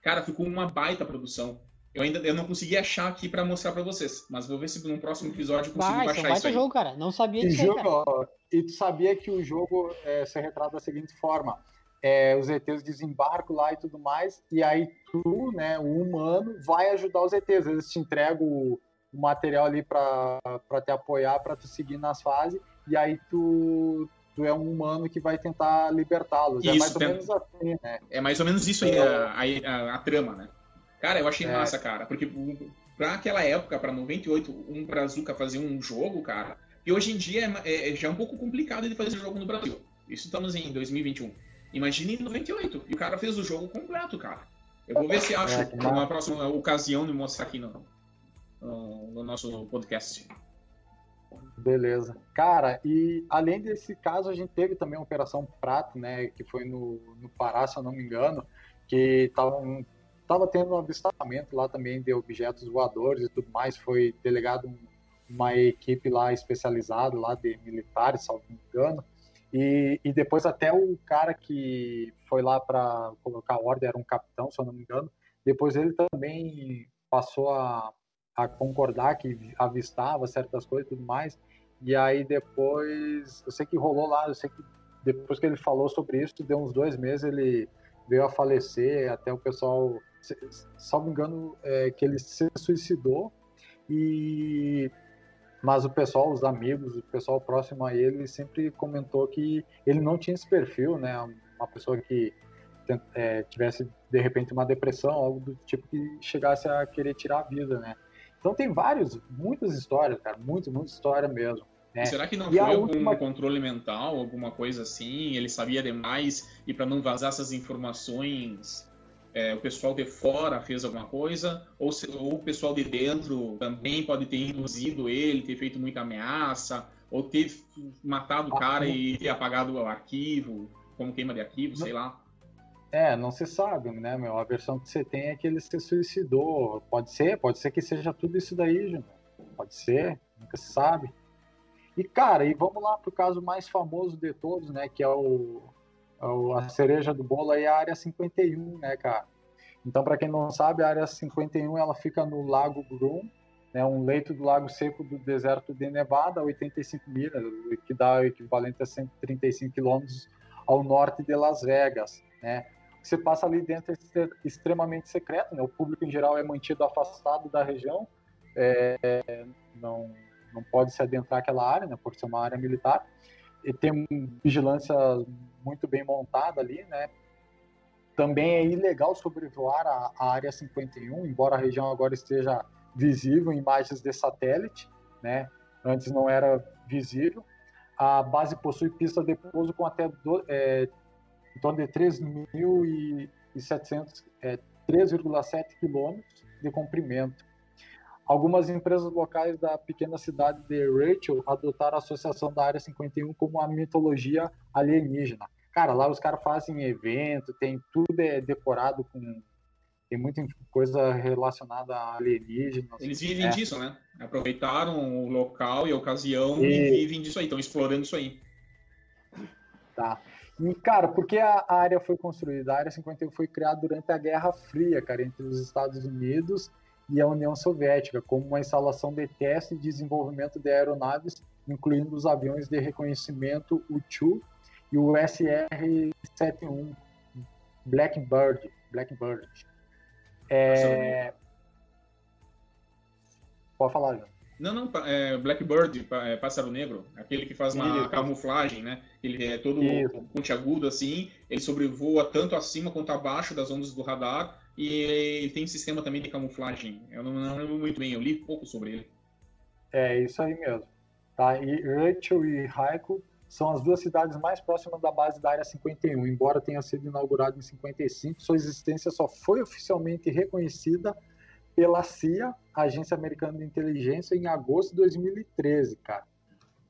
[0.00, 1.60] Cara, ficou uma baita produção.
[1.94, 4.86] Eu ainda eu não consegui achar aqui para mostrar para vocês, mas vou ver se
[4.86, 6.52] no próximo episódio eu consigo Vai, baixar isso aí.
[6.52, 6.96] jogo, cara.
[6.96, 10.72] Não sabia disso jogo, aí, ó, E tu sabia que o jogo é, se retrata
[10.72, 11.58] da seguinte forma:
[12.02, 16.90] é, os ETs desembarcam lá e tudo mais, e aí tu, né, o humano, vai
[16.90, 17.66] ajudar os ETs.
[17.66, 18.80] Eles te entregam o,
[19.12, 20.40] o material ali para
[20.82, 25.20] te apoiar, para tu seguir nas fases, e aí tu tu é um humano que
[25.20, 26.64] vai tentar libertá-los.
[26.64, 27.98] É mais ou menos assim, né?
[28.10, 29.34] É mais ou menos isso aí, a,
[29.70, 30.48] a, a, trama, né?
[31.02, 31.52] Cara, eu achei é.
[31.52, 32.30] massa, cara, porque
[32.96, 37.52] pra aquela época, pra 98, um Brazuca fazer um jogo, cara, e hoje em dia
[37.64, 39.80] é, é, já é um pouco complicado de fazer jogo no Brasil.
[40.08, 41.32] Isso estamos em 2021.
[41.72, 42.84] Imagine em 98.
[42.86, 44.42] E o cara fez o jogo completo, cara.
[44.86, 47.84] Eu vou ver se acho é, uma próxima ocasião de mostrar aqui no,
[48.60, 50.28] no, no nosso podcast.
[51.58, 52.16] Beleza.
[52.32, 56.64] Cara, e além desse caso, a gente teve também a Operação Prato, né, que foi
[56.64, 58.46] no, no Pará, se eu não me engano,
[58.86, 59.84] que estavam
[60.32, 64.78] tava tendo um avistamento lá também de objetos voadores e tudo mais, foi delegado um,
[65.28, 69.04] uma equipe lá especializada lá de militares, me engano,
[69.52, 74.50] e, e depois até o cara que foi lá para colocar ordem era um capitão,
[74.50, 75.10] se eu não me engano,
[75.44, 77.92] depois ele também passou a,
[78.34, 81.38] a concordar que avistava certas coisas e tudo mais,
[81.82, 84.62] e aí depois, eu sei que rolou lá, eu sei que
[85.04, 87.68] depois que ele falou sobre isso, deu uns dois meses, ele
[88.08, 93.32] veio a falecer, até o pessoal, se me engano, é, que ele se suicidou,
[93.88, 94.90] e
[95.62, 100.18] mas o pessoal, os amigos, o pessoal próximo a ele sempre comentou que ele não
[100.18, 101.16] tinha esse perfil, né?
[101.56, 102.34] Uma pessoa que
[103.14, 107.42] é, tivesse de repente uma depressão, algo do tipo que chegasse a querer tirar a
[107.44, 107.94] vida, né?
[108.40, 111.64] Então tem vários, muitas histórias, cara, muitas, muitas histórias mesmo.
[111.94, 112.06] Né?
[112.06, 113.16] Será que não e foi algum última...
[113.16, 115.36] controle mental, alguma coisa assim?
[115.36, 118.90] Ele sabia demais e para não vazar essas informações,
[119.34, 121.66] é, o pessoal de fora fez alguma coisa?
[121.78, 126.00] Ou, se, ou, o pessoal de dentro também pode ter induzido ele, ter feito muita
[126.00, 127.50] ameaça, ou ter
[128.02, 132.18] matado o cara e ter apagado o arquivo, como queima de arquivo, sei lá?
[132.90, 134.36] É, não se sabe, né, meu?
[134.36, 136.82] A versão que você tem é que ele se suicidou.
[136.90, 139.04] Pode ser, pode ser que seja tudo isso daí, Júnior.
[139.56, 141.10] Pode ser, nunca se sabe.
[141.96, 144.88] E, cara, e vamos lá pro caso mais famoso de todos, né?
[144.88, 145.62] Que é o
[146.56, 149.26] a cereja do bolo aí, a área 51, né, cara?
[149.84, 153.28] Então, para quem não sabe, a área 51 ela fica no Lago Groom,
[153.74, 157.42] né, um leito do lago seco do deserto de Nevada, 85 milhas,
[157.86, 160.28] que dá o equivalente a 135 quilômetros
[160.66, 162.66] ao norte de Las Vegas, né?
[163.02, 165.62] você passa ali dentro é extremamente secreto, né?
[165.62, 168.06] O público em geral é mantido afastado da região,
[168.56, 170.14] é, não,
[170.54, 171.98] não pode se adentrar aquela área, né?
[172.02, 173.04] Por ser uma área militar.
[173.64, 174.06] E tem
[174.42, 174.94] vigilância
[175.64, 177.08] muito bem montada ali, né?
[178.16, 183.58] Também é ilegal sobrevoar a, a área 51, embora a região agora esteja visível em
[183.58, 184.86] imagens de satélite,
[185.22, 185.48] né?
[185.84, 187.44] Antes não era visível.
[187.96, 190.86] A base possui pista de pouso com até do, é,
[191.56, 197.44] em torno de 3.700, é, 3,7 quilômetros de comprimento.
[198.26, 203.58] Algumas empresas locais da pequena cidade de Rachel adotaram a associação da Área 51 como
[203.58, 205.46] uma mitologia alienígena.
[205.72, 209.42] Cara, lá os caras fazem evento, tem tudo é decorado com
[210.08, 213.00] tem muita coisa relacionada a alienígenas.
[213.00, 213.48] Eles vivem é.
[213.48, 213.96] disso, né?
[214.20, 218.38] Aproveitaram o local e a ocasião e, e vivem disso aí, estão explorando isso aí.
[219.96, 220.20] Tá.
[220.60, 222.74] E, cara, por que a área foi construída?
[222.74, 226.70] A Área 51 foi criada durante a Guerra Fria, cara, entre os Estados Unidos
[227.08, 232.26] e a União Soviética, como uma instalação de teste e desenvolvimento de aeronaves, incluindo os
[232.26, 234.40] aviões de reconhecimento U-2
[234.92, 236.94] e o SR-71
[237.84, 238.70] Blackbird.
[238.90, 239.48] Blackbird.
[240.48, 241.32] É...
[243.78, 244.31] Pode falar, João.
[244.62, 248.08] Não, não, é Blackbird, é Pássaro Negro, aquele que faz uma Isso.
[248.10, 249.02] camuflagem, né?
[249.20, 250.22] Ele é todo Isso.
[250.32, 255.64] pontiagudo assim, ele sobrevoa tanto acima quanto abaixo das ondas do radar e ele tem
[255.64, 257.02] um sistema também de camuflagem.
[257.10, 259.06] Eu não, não lembro muito bem, eu li pouco sobre ele.
[259.92, 260.86] É, isso aí mesmo.
[261.36, 261.60] Tá?
[261.60, 266.24] E Rachel e Haiku são as duas cidades mais próximas da base da Área 51.
[266.24, 271.16] Embora tenha sido inaugurado em 55, sua existência só foi oficialmente reconhecida
[271.74, 276.24] pela CIA, Agência Americana de Inteligência, em agosto de 2013, cara.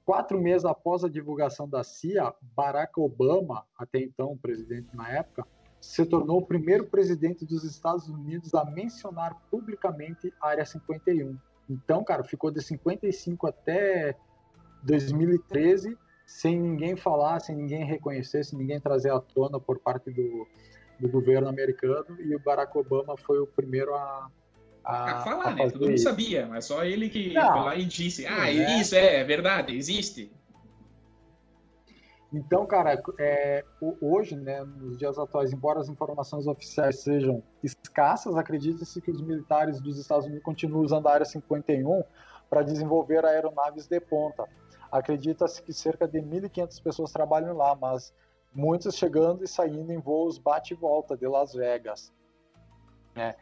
[0.05, 5.47] Quatro meses após a divulgação da CIA, Barack Obama, até então presidente na época,
[5.81, 11.37] se tornou o primeiro presidente dos Estados Unidos a mencionar publicamente a Área 51.
[11.68, 14.16] Então, cara, ficou de 55 até
[14.83, 20.47] 2013 sem ninguém falar, sem ninguém reconhecer, sem ninguém trazer à tona por parte do,
[20.99, 22.21] do governo americano.
[22.21, 24.31] E o Barack Obama foi o primeiro a,
[24.85, 25.71] a, a falar, a né?
[25.71, 28.81] Todo mundo sabia, mas só ele que não, foi lá e disse: Ah, é.
[28.81, 30.33] isso é, é verdade, existe.
[32.33, 33.62] Então, cara, é,
[34.01, 39.79] hoje, né, nos dias atuais, embora as informações oficiais sejam escassas, acredita-se que os militares
[39.81, 42.03] dos Estados Unidos continuam usando a Área 51
[42.49, 44.49] para desenvolver aeronaves de ponta.
[44.90, 48.14] Acredita-se que cerca de 1.500 pessoas trabalham lá, mas
[48.55, 52.12] muitas chegando e saindo em voos bate e volta de Las Vegas.
[53.14, 53.35] É.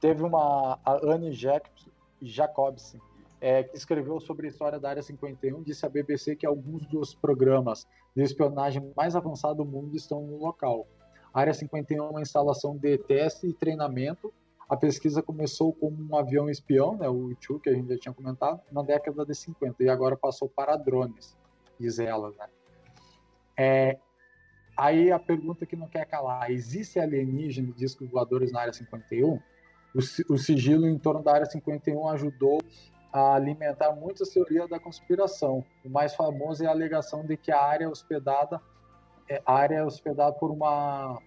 [0.00, 2.98] Teve uma a Anne Jacobson,
[3.40, 7.14] é, que escreveu sobre a história da Área 51, disse à BBC que alguns dos
[7.14, 10.86] programas de espionagem mais avançados do mundo estão no local.
[11.32, 14.32] A Área 51 é uma instalação de teste e treinamento,
[14.68, 18.14] a pesquisa começou como um avião espião, né, o U-2, que a gente já tinha
[18.14, 21.36] comentado, na década de 50, e agora passou para drones,
[21.78, 22.30] diz ela.
[22.30, 22.46] Né?
[23.56, 23.98] É,
[24.76, 29.38] aí a pergunta que não quer calar, existe alienígena e discos voadores na Área 51?
[29.94, 32.58] O, sigilo em torno da Área 51 ajudou
[33.12, 35.64] a alimentar muitas teorias da conspiração.
[35.84, 38.60] O mais famoso é a alegação de que a área é hospedada,
[39.28, 41.22] é, área é hospedada por uma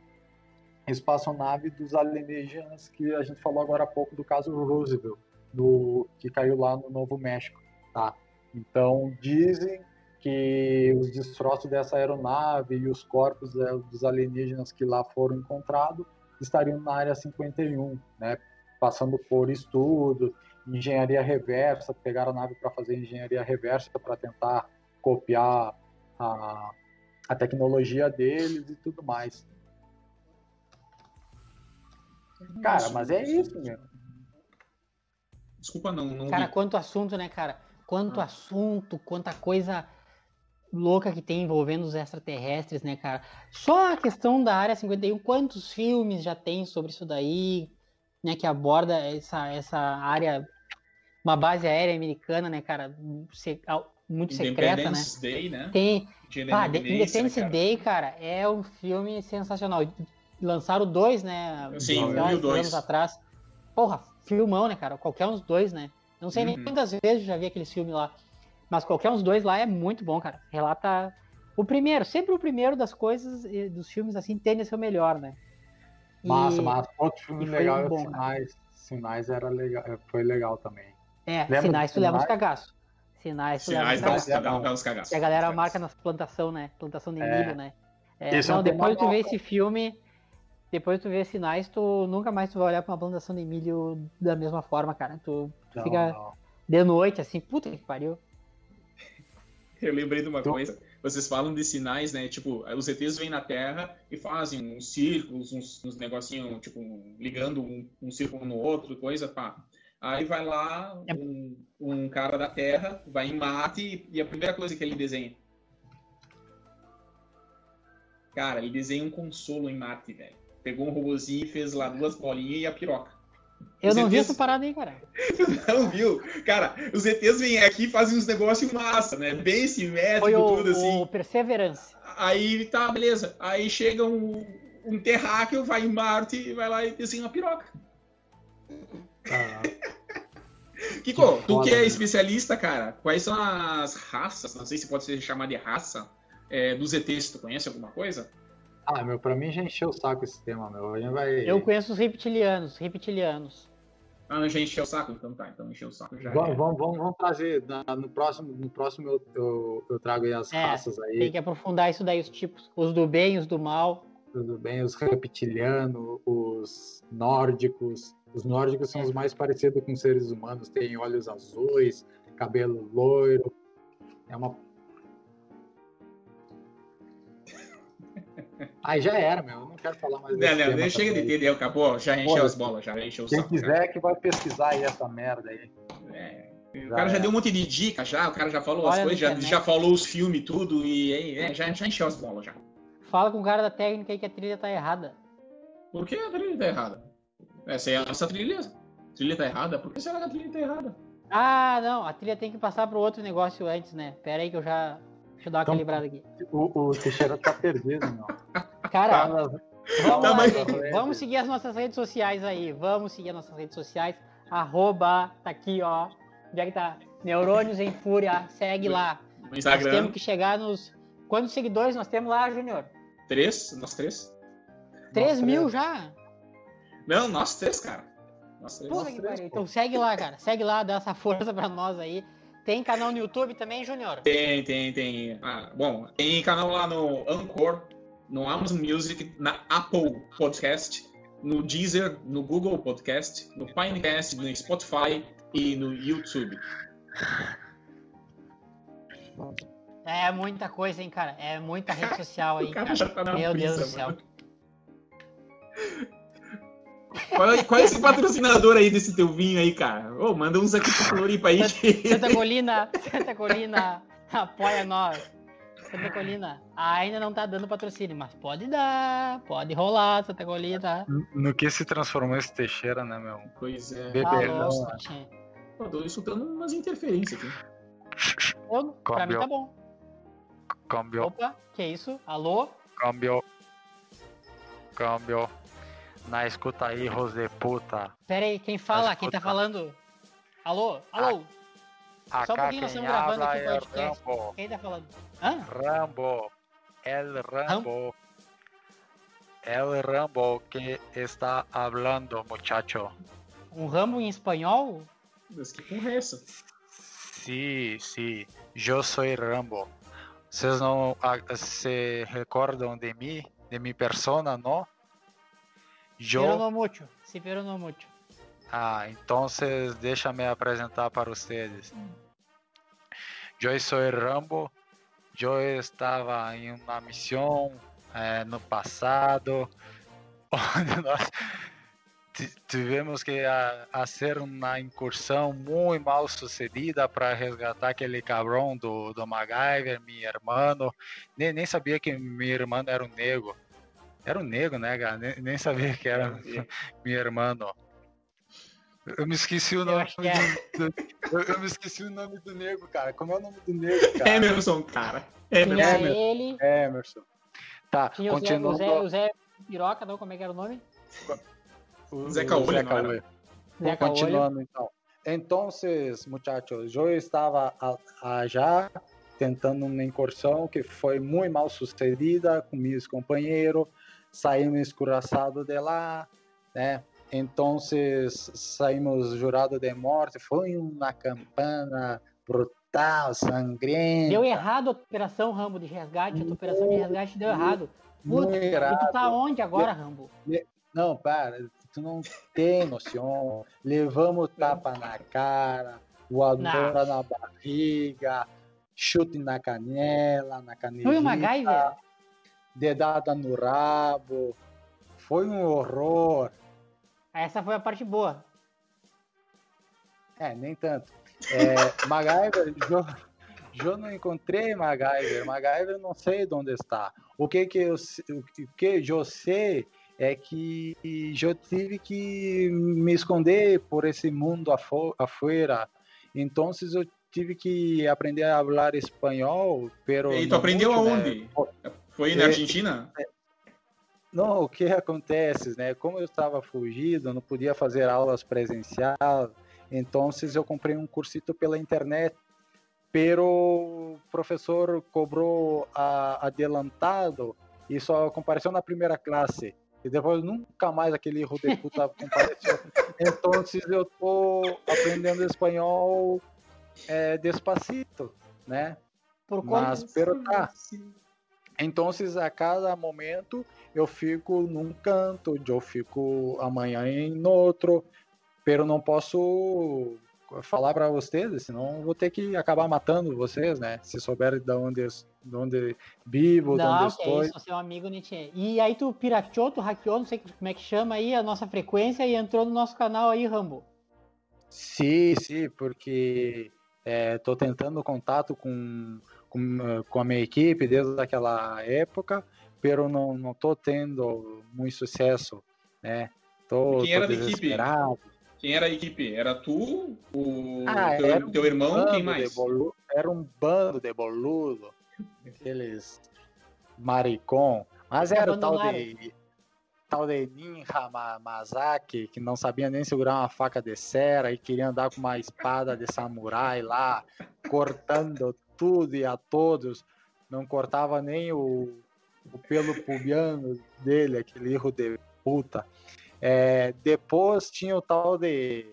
[0.86, 5.18] espaçonave dos alienígenas que a gente falou agora há pouco do caso Roosevelt,
[5.54, 7.62] do, que caiu lá no Novo México,
[7.94, 8.14] tá?
[8.54, 9.82] Então dizem
[10.20, 16.06] que os destroços dessa aeronave e os corpos é, dos alienígenas que lá foram encontrados
[16.42, 18.38] estariam na área 51, né?
[18.80, 20.32] Passando por estudos,
[20.68, 24.70] engenharia reversa, pegaram a nave para fazer engenharia reversa para tentar
[25.02, 25.76] copiar
[26.20, 26.72] a,
[27.30, 29.48] a tecnologia deles e tudo mais.
[32.62, 33.88] Cara, mas é isso mesmo.
[35.60, 36.06] Desculpa, não.
[36.06, 36.52] não cara, vi.
[36.52, 37.60] quanto assunto, né, cara?
[37.86, 38.26] Quanto ah.
[38.26, 39.88] assunto, quanta coisa
[40.72, 43.24] louca que tem envolvendo os extraterrestres, né, cara?
[43.52, 47.72] Só a questão da Área 51, quantos filmes já tem sobre isso daí,
[48.28, 50.46] né, que aborda essa, essa área,
[51.24, 52.94] uma base aérea americana, né, cara,
[54.10, 55.02] muito secreta, né?
[55.22, 55.70] Day, né?
[55.72, 56.10] Tem,
[56.52, 59.82] ah, Independence né, Day, cara, é um filme sensacional
[60.42, 61.72] lançaram dois, né?
[61.80, 62.60] Sim, o dois.
[62.60, 63.18] anos atrás.
[63.74, 64.98] Porra, filmão, né, cara?
[64.98, 65.90] Qualquer uns dois, né?
[66.20, 66.50] Não sei uhum.
[66.50, 68.14] nem quantas vezes já vi aqueles filmes lá.
[68.70, 70.42] Mas qualquer uns dois lá é muito bom, cara.
[70.52, 71.14] Relata
[71.56, 75.18] o primeiro, sempre o primeiro das coisas, dos filmes assim, tende a ser o melhor,
[75.18, 75.34] né?
[76.28, 76.30] E...
[76.30, 76.90] Massa, massa.
[76.98, 78.58] Outro filme legal é bom, Sinais.
[78.74, 80.94] Sinais era legal, é, foi legal também.
[81.26, 82.76] É, Lembra Sinais tu leva uns cagaços.
[83.20, 85.12] Sinais tu Sinais leva uns cagaços.
[85.12, 86.70] E a galera marca nas plantação, né?
[86.78, 87.40] Plantação de é.
[87.40, 87.74] milho, né?
[88.20, 89.98] É, não, depois tu vê esse filme,
[90.72, 94.02] depois tu vê sinais, tu nunca mais tu vai olhar pra uma plantação de milho
[94.20, 95.20] da mesma forma, cara.
[95.24, 96.34] Tu, tu não, fica não.
[96.68, 98.18] de noite, assim, puta que pariu.
[99.82, 100.50] Eu lembrei de uma tu...
[100.50, 100.78] coisa.
[101.10, 102.28] Vocês falam de sinais, né?
[102.28, 106.80] Tipo, os ETs vêm na Terra e fazem uns círculos, uns, uns negocinhos, tipo,
[107.20, 109.64] ligando um, um círculo no outro, coisa, pá.
[110.00, 111.14] Aí vai lá é.
[111.14, 115.36] um, um cara da Terra, vai em Marte e a primeira coisa que ele desenha.
[118.36, 122.16] Cara, ele desenha um consolo em Marte, velho pegou um robôzinho e fez lá duas
[122.16, 123.17] bolinhas e a piroca.
[123.82, 124.12] Eu não ETs...
[124.12, 124.96] vi essa parada aí, cara.
[125.68, 126.22] não viu?
[126.46, 129.36] Cara, os ETs vêm aqui e fazem uns negócios massa, né?
[129.36, 131.02] Bem simétrico, Foi o, tudo assim.
[131.02, 131.96] O Perseverance.
[132.18, 133.36] Aí tá, beleza.
[133.40, 134.46] Aí chega um,
[134.84, 137.66] um terráqueo, vai em Marte e vai lá e desenha uma piroca.
[139.30, 139.62] Ah.
[141.04, 141.86] Kiko, que tu que é né?
[141.86, 146.08] especialista, cara, quais são as raças, não sei se pode ser chamada de raça,
[146.50, 148.30] é, dos ETs, tu conhece alguma coisa?
[148.90, 150.94] Ah, meu, pra mim já encheu o saco esse tema, meu.
[150.94, 151.40] A gente vai...
[151.42, 153.70] Eu conheço os reptilianos, reptilianos.
[154.30, 155.12] Ah, já encheu o saco?
[155.12, 156.32] Então tá, então encheu o saco já.
[156.32, 156.56] Vamos, é.
[156.56, 157.64] vamos, vamos, vamos, trazer.
[157.98, 161.20] no próximo, no próximo eu, eu, eu trago aí as é, raças aí.
[161.20, 162.72] Tem que aprofundar isso daí, os tipos.
[162.78, 164.06] Os do bem, os do mal.
[164.34, 168.16] Os do bem, os reptilianos, os nórdicos.
[168.34, 169.04] Os nórdicos são é.
[169.04, 172.06] os mais parecidos com seres humanos, têm olhos azuis,
[172.38, 173.52] cabelo loiro.
[174.30, 174.56] É uma
[178.84, 179.60] Aí já era, meu.
[179.60, 182.00] Eu não quero falar mais Não, não, não chega de entender, acabou.
[182.00, 183.88] Já encheu Pô, as bolas, já encheu o Quem saco, quiser cara.
[183.88, 185.72] que vai pesquisar aí essa merda aí.
[186.14, 186.48] É.
[186.86, 189.02] O cara já deu um monte de dica já, o cara já falou Olha as
[189.02, 192.54] coisas, já, já falou os filmes tudo e é, já, já encheu as bolas já.
[193.10, 195.16] Fala com o cara da técnica aí que a trilha tá errada.
[195.92, 197.04] Por que a trilha tá errada?
[197.66, 198.60] Essa é a nossa trilha.
[198.60, 199.80] A trilha tá errada?
[199.80, 200.96] Por que será que a trilha tá errada?
[201.30, 204.16] Ah, não, a trilha tem que passar pro outro negócio antes, né?
[204.24, 205.00] Pera aí que eu já
[205.38, 206.24] Deixa eu dar uma então, calibrada aqui.
[206.52, 208.26] O, o Teixeira tá perdido, meu.
[208.92, 209.28] Cara, tá,
[210.04, 210.54] vamos, tá, mas...
[210.92, 212.72] vamos seguir as nossas redes sociais aí.
[212.72, 214.16] Vamos seguir as nossas redes sociais.
[214.50, 216.10] Arroba, tá aqui, ó.
[216.52, 216.98] Onde é que tá?
[217.24, 218.48] Neurônios em Fúria.
[218.50, 219.20] Segue lá.
[219.50, 219.86] No Instagram.
[219.86, 220.92] Nós temos que chegar nos.
[221.28, 222.86] Quantos seguidores nós temos lá, Júnior?
[223.28, 223.78] Três?
[223.80, 224.34] Nós três?
[225.14, 225.74] Três nós mil três.
[225.74, 226.12] já?
[227.08, 228.04] Não, nós três, cara.
[228.60, 228.92] Nós três.
[228.92, 230.40] Porra, nós três, então segue lá, cara.
[230.40, 232.26] Segue lá, dá essa força pra nós aí.
[232.68, 234.20] Tem canal no YouTube também, Júnior?
[234.20, 235.40] Tem, tem, tem.
[235.42, 237.82] Ah, bom, tem canal lá no Anchor,
[238.30, 241.10] no Amazon Music, na Apple Podcast,
[241.42, 246.60] no Deezer, no Google Podcast, no Pinecast, no Spotify e no YouTube.
[250.06, 251.38] É muita coisa, hein, cara?
[251.40, 252.70] É muita rede social aí.
[252.72, 253.24] cara, cara.
[253.24, 254.08] Tá Meu Deus do céu.
[254.08, 254.18] Mano.
[257.36, 260.14] Qual, é, qual, é esse patrocinador aí desse teu vinho aí, cara?
[260.16, 261.62] Ô, oh, manda uns aqui pro Floripa aí.
[262.08, 264.02] Santa Colina, Santa Colina,
[264.32, 265.32] apoia nós.
[265.90, 266.62] Santa Colina.
[266.76, 271.06] Ainda não tá dando patrocínio, mas pode dar, pode rolar, Santa Colina.
[271.34, 273.40] No que se transformou esse Teixeira, né, meu?
[273.60, 274.10] Pois é.
[274.12, 274.70] Beberão.
[275.78, 277.52] Pô, tô escutando umas interferências aqui.
[278.70, 279.74] Eu, pra mim tá bom.
[280.90, 281.24] Câmbio.
[281.24, 282.20] Opa, que isso?
[282.26, 282.70] Alô?
[282.98, 283.44] Câmbio.
[284.96, 285.48] Câmbio.
[286.28, 288.12] Na escuta aí, de puta.
[288.28, 289.16] Pera aí, quem fala?
[289.16, 289.96] Quem tá falando?
[290.64, 291.00] Alô?
[291.12, 291.44] Alô?
[292.30, 294.24] A, Só um pouquinho, nós estamos gravando aqui o podcast.
[294.26, 294.54] Rambo.
[294.56, 295.08] Quem tá falando?
[295.42, 295.52] Hã?
[295.62, 296.52] Rambo.
[297.06, 298.16] El Rambo.
[299.64, 303.10] El Rambo que está hablando, muchacho.
[303.72, 305.04] Um Rambo em espanhol?
[305.50, 306.20] Mas que com é?
[306.20, 308.46] Sim, sim.
[308.76, 309.88] Eu sou Rambo.
[310.50, 311.16] Vocês não
[311.56, 314.86] se recordam de mim, de minha persona, não?
[316.20, 316.42] Eu...
[316.42, 318.08] Pero no mucho, sí, pero no mucho.
[318.72, 319.48] Ah, então
[320.02, 321.94] deixa-me apresentar para vocês.
[323.62, 324.72] Eu sou Rambo.
[325.40, 327.72] Eu estava em uma missão
[328.14, 329.70] é, no passado,
[330.52, 331.30] onde nós
[332.68, 339.26] tivemos que a, fazer uma incursão muito mal sucedida para resgatar aquele cabrão do, do
[339.26, 340.92] MacGyver, meu irmão.
[341.38, 343.56] Nem, nem sabia que meu irmão era um negro.
[344.28, 345.18] Era um negro, né, cara?
[345.18, 346.38] Nem, nem sabia que era
[347.06, 347.56] meu irmão.
[349.18, 350.78] Eu me esqueci o nome é.
[350.78, 350.94] do,
[351.32, 353.14] eu, eu, me esqueci o nome do negro, cara.
[353.14, 354.30] Como é o nome do negro, cara?
[354.30, 355.24] Emerson, cara.
[355.50, 355.98] Emerson.
[355.98, 356.58] Tinha ele.
[356.60, 357.22] Emerson.
[357.90, 358.68] Tá, Tinha continuando.
[358.68, 359.30] O Zé, o Zé
[359.66, 360.18] Piroca, não?
[360.18, 360.82] Como é que era o nome?
[362.12, 363.24] O Zé Caolho, Zé Caolho.
[363.82, 364.90] Zé Continuando, então.
[365.26, 365.70] Então,
[366.28, 367.74] muchachos, eu estava
[368.46, 368.92] já
[369.40, 373.88] tentando uma incursão que foi muito mal sucedida com meus companheiros,
[374.38, 376.28] saímos escuraçados de lá,
[376.74, 377.04] né?
[377.32, 380.40] Então saímos jurado de morte.
[380.40, 384.30] Foi uma campana brutal, sangrenta.
[384.30, 386.42] Deu errado a operação Rambo de resgate.
[386.42, 387.90] A operação de resgate deu errado.
[388.26, 390.30] Puta, e tu tá onde agora, Rambo?
[390.94, 391.58] Não, para,
[391.94, 392.22] tu não
[392.54, 393.66] tem noção.
[393.84, 398.48] Levamos tapa na cara, voadora na barriga,
[398.96, 401.04] chute na canela, na canela.
[401.04, 402.07] Foi uma MacGyver?
[402.78, 404.56] Dedada no rabo.
[405.18, 406.52] Foi um horror.
[407.34, 408.44] Essa foi a parte boa.
[410.40, 411.12] É, nem tanto.
[411.52, 411.76] É,
[412.08, 412.74] MacGyver,
[413.98, 415.46] não encontrei MacGyver.
[415.46, 417.12] MacGyver não sei de onde está.
[417.38, 419.86] O que que eu, o que eu sei
[420.20, 420.96] é que
[421.40, 424.74] eu tive que me esconder por esse mundo
[425.18, 425.88] afuera.
[426.34, 429.92] Então eu tive que aprender a falar espanhol.
[430.06, 431.50] Pero e tu aprendeu muito, aonde?
[431.84, 431.92] Né?
[432.18, 433.12] Foi na é, Argentina?
[433.20, 433.26] É,
[434.34, 435.94] não, o que acontece, né?
[435.94, 439.18] Como eu estava fugido, não podia fazer aulas presenciais,
[439.92, 442.36] então eu comprei um cursito pela internet,
[443.12, 447.56] pero o professor cobrou a, adelantado
[447.88, 449.76] e só compareceu na primeira classe.
[450.04, 452.80] E depois nunca mais aquele erro de puta compareceu.
[453.20, 456.42] Então eu tô aprendendo espanhol
[457.08, 458.34] é, despacito,
[458.66, 458.98] né?
[459.46, 460.68] Por Mas, pero tá.
[461.80, 468.04] Então, a cada momento eu fico num canto, eu fico amanhã em outro,
[468.66, 470.18] pero não posso
[470.62, 474.00] falar para vocês, senão vou ter que acabar matando vocês, né?
[474.02, 475.08] Se souberem de onde,
[475.44, 477.44] de onde vivo, não, de onde estou.
[477.44, 478.52] É isso, seu amigo Nietzsche.
[478.54, 481.68] E aí tu pirateou, tu hackeou, não sei como é que chama aí, a nossa
[481.68, 483.84] frequência e entrou no nosso canal aí, Rambo.
[484.70, 486.72] Sim, sim, porque
[487.06, 489.20] estou é, tentando contato com
[489.50, 492.44] com, eh, com a minha equipe desde aquela época,
[492.82, 495.64] pero não não tô tendo muito sucesso,
[496.02, 496.30] né?
[496.68, 497.76] Tô, quem era da equipe?
[498.60, 499.34] Quem era a equipe?
[499.34, 502.56] Era tu, o ah, teu, um teu irmão, quem mais?
[502.56, 504.92] Boludo, era um bando de boludo,
[505.46, 506.20] aqueles
[506.98, 509.34] maricom, mas era o tal de
[510.10, 511.10] tal de Ninja
[511.42, 515.38] Masaki, que não sabia nem segurar uma faca de cera e queria andar com uma
[515.38, 517.24] espada de samurai lá,
[517.70, 520.06] cortando tudo e a todos,
[520.50, 521.94] não cortava nem o,
[522.54, 525.86] o pelo pubiano dele, aquele erro de puta.
[526.42, 528.86] É, depois tinha o tal de.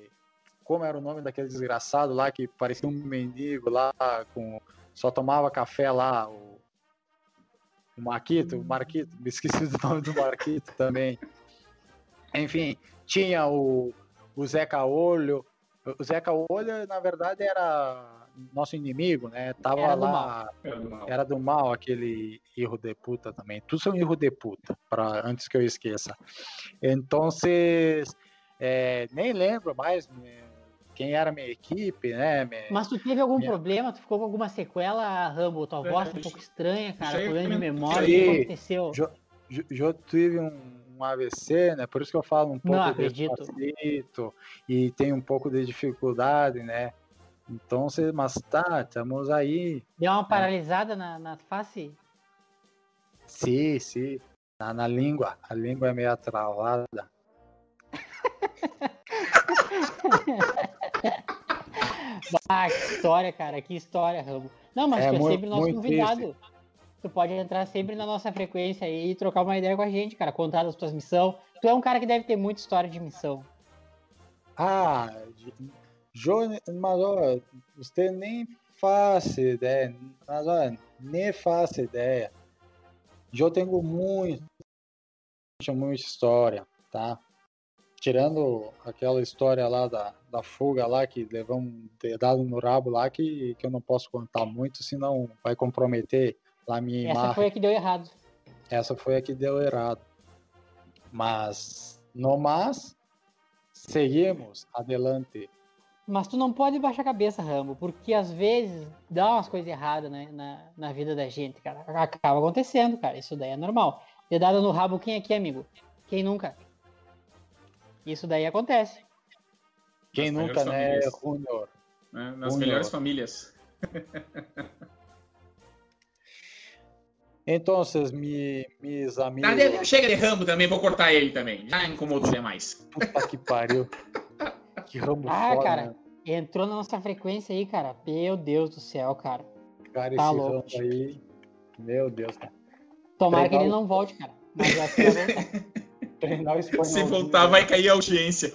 [0.64, 3.92] Como era o nome daquele desgraçado lá que parecia um mendigo lá,
[4.32, 4.58] com
[4.94, 6.58] só tomava café lá, o,
[7.98, 11.18] o Marquito, o Marquito, me esqueci do nome do Marquito também.
[12.32, 13.92] Enfim, tinha o,
[14.34, 15.44] o Zeca Olho.
[15.98, 19.52] O Zeca Olho, na verdade, era nosso inimigo, né?
[19.54, 21.08] Tava era lá, do era, do mal.
[21.08, 23.62] era do mal aquele erro de puta também.
[23.66, 26.16] Tudo são erro de puta, para antes que eu esqueça.
[26.82, 27.28] Então,
[28.58, 30.08] é, nem lembro mais,
[30.94, 32.44] quem era minha equipe, né?
[32.44, 33.50] Minha, Mas tu teve algum minha...
[33.50, 33.92] problema?
[33.92, 35.66] Tu ficou com alguma sequela, Rambo?
[35.66, 38.92] Tua voz tá um pouco estranha, cara, problema de memória, o que aconteceu?
[39.70, 41.86] Eu tive um, um, AVC, né?
[41.86, 44.34] Por isso que eu falo um pouco Não, acredito.
[44.68, 46.92] e tem um pouco de dificuldade, né?
[47.48, 49.82] Então, mas tá, estamos aí.
[49.98, 50.28] Deu uma né?
[50.28, 51.92] paralisada na, na face?
[53.26, 54.18] Sim, sim.
[54.58, 55.36] Na, na língua.
[55.42, 57.10] A língua é meio travada.
[62.48, 63.60] ah, que história, cara.
[63.60, 64.50] Que história, Rambo.
[64.74, 66.20] Não, mas é, tu é sempre nosso convidado.
[66.20, 66.53] Triste.
[67.04, 70.32] Tu pode entrar sempre na nossa frequência e trocar uma ideia com a gente, cara.
[70.32, 71.34] Contar das tuas missões.
[71.60, 73.44] Tu é um cara que deve ter muita história de missão.
[74.56, 75.10] Ah,
[76.14, 77.38] Jô, mas ó,
[77.76, 79.94] você nem faz ideia.
[80.26, 82.32] Mas nem faço ideia.
[83.38, 84.42] Eu tenho muito,
[85.74, 87.18] muita história, tá?
[88.00, 93.10] Tirando aquela história lá da, da fuga lá, que levamos um dedado no rabo lá,
[93.10, 97.34] que, que eu não posso contar muito, senão vai comprometer lá Essa imagem.
[97.34, 98.10] foi a que deu errado.
[98.70, 100.00] Essa foi a que deu errado.
[101.12, 102.96] Mas, no mais,
[103.72, 105.48] seguimos adelante.
[106.06, 110.10] Mas tu não pode baixar a cabeça, Rambo, porque às vezes dá umas coisas erradas
[110.10, 111.80] né, na, na vida da gente, cara.
[111.80, 113.16] Acaba acontecendo, cara.
[113.16, 114.02] Isso daí é normal.
[114.28, 115.64] Dedada no rabo, quem aqui, amigo?
[116.08, 116.56] Quem nunca?
[118.04, 119.04] Isso daí acontece.
[120.12, 121.68] Quem Nas nunca, né, Júnior?
[122.12, 122.30] Né?
[122.36, 122.58] Nas Junior.
[122.58, 123.54] melhores famílias.
[127.46, 127.82] Então,
[128.14, 129.50] me, meus amigos.
[129.50, 131.68] Ah, chega de Rambo também, vou cortar ele também.
[131.68, 132.74] Já incomodo os demais.
[132.90, 133.88] Puta que pariu.
[134.86, 135.94] Que Rambo ah, foda, cara, né?
[136.26, 137.96] entrou na nossa frequência aí, cara.
[138.06, 139.44] Meu Deus do céu, cara.
[139.92, 140.52] Cara, tá esse louco.
[140.52, 141.20] Rambo aí.
[141.78, 142.52] Meu Deus, cara.
[143.18, 144.32] Tomara Treinar que ele não volte, cara.
[144.54, 145.64] Mas acho que vai voltar.
[146.20, 146.84] Treinar o espanhol.
[146.84, 148.52] Se voltar, vai cair a audiência.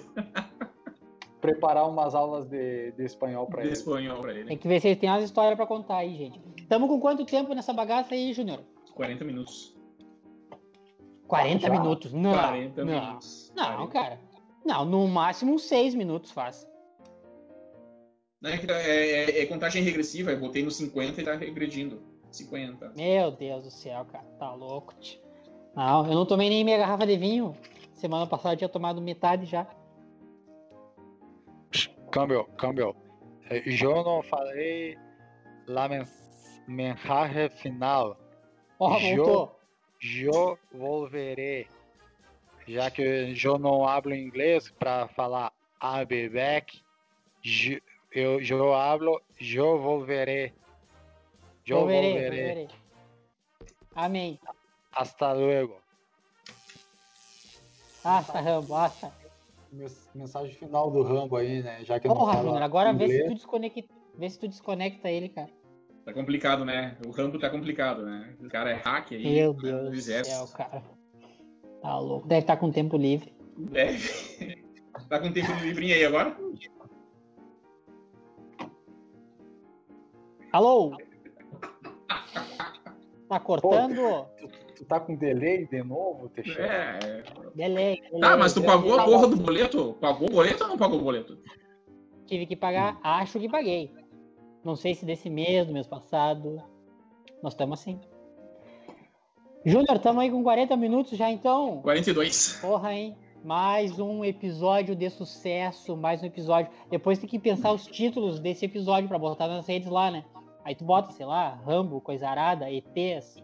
[1.40, 3.72] Preparar umas aulas de, de espanhol pra de ele.
[3.74, 4.44] espanhol pra ele.
[4.44, 6.40] Tem que ver se ele tem umas histórias pra contar aí, gente.
[6.68, 8.60] Tamo com quanto tempo nessa bagaça aí, Júnior?
[9.00, 9.74] 40 minutos.
[11.26, 11.70] 40 Já?
[11.70, 12.12] minutos?
[12.12, 12.32] Não.
[12.32, 13.00] 40 não.
[13.00, 13.52] minutos.
[13.56, 13.92] Não, 40.
[13.92, 14.20] cara.
[14.62, 16.68] Não, no máximo 6 minutos faz.
[18.44, 22.02] É, é, é, é, contagem regressiva, eu botei no 50 e tá regredindo.
[22.30, 22.92] 50.
[22.94, 25.18] Meu Deus do céu, cara, tá louco, tio.
[25.74, 27.56] Não, eu não tomei nem minha garrafa de vinho.
[27.94, 29.66] Semana passada eu tinha tomado metade já.
[32.12, 32.94] Câmbio, câmbio.
[33.50, 34.98] Eu não falei
[35.66, 35.88] la
[36.68, 38.29] mensagem final.
[38.80, 39.52] Ó, oh, eu,
[40.02, 41.68] eu volverei.
[42.66, 43.02] Já que
[43.44, 45.52] eu não hablo inglês para falar
[45.82, 46.82] I'll be back,
[48.10, 50.54] eu, eu hablo, eu volverei.
[51.66, 52.14] Eu volverei.
[52.14, 52.68] volverei.
[53.94, 54.40] Amém.
[54.90, 55.76] Hasta luego.
[58.02, 59.12] Hasta, Rambo, hasta.
[60.14, 61.84] Mensagem final do Rambo aí, né?
[61.84, 65.10] Já que eu Porra, não Júnior, agora vê se, tu desconecta, vê se tu desconecta
[65.10, 65.59] ele, cara.
[66.10, 66.96] Tá complicado, né?
[67.06, 68.34] O Rambo tá complicado, né?
[68.40, 69.22] O cara é hack aí.
[69.22, 70.82] Meu Deus do céu, cara.
[71.80, 72.26] Tá louco.
[72.26, 73.32] Deve estar tá com tempo livre.
[73.56, 74.58] Deve.
[75.08, 76.36] tá com tempo livre aí agora?
[80.52, 80.96] Alô?
[83.28, 83.94] Tá cortando?
[83.94, 84.48] Pô, tu,
[84.78, 86.66] tu, tá com delay de novo, Teixeira?
[86.66, 87.22] É.
[87.54, 88.20] Delay, delay.
[88.20, 89.96] Tá, mas tu pagou a porra do boleto?
[90.00, 91.38] Pagou o boleto ou não pagou o boleto?
[92.26, 93.99] Tive que pagar, acho que paguei.
[94.64, 96.62] Não sei se desse mês, do mês passado.
[97.42, 97.98] Nós estamos assim.
[99.64, 101.80] Júnior, estamos aí com 40 minutos já então?
[101.82, 102.58] 42.
[102.60, 103.16] Porra, hein?
[103.42, 106.70] Mais um episódio de sucesso, mais um episódio.
[106.90, 110.24] Depois tem que pensar os títulos desse episódio para botar nas redes lá, né?
[110.62, 113.42] Aí tu bota, sei lá, Rambo, Coisa Arada, ETs.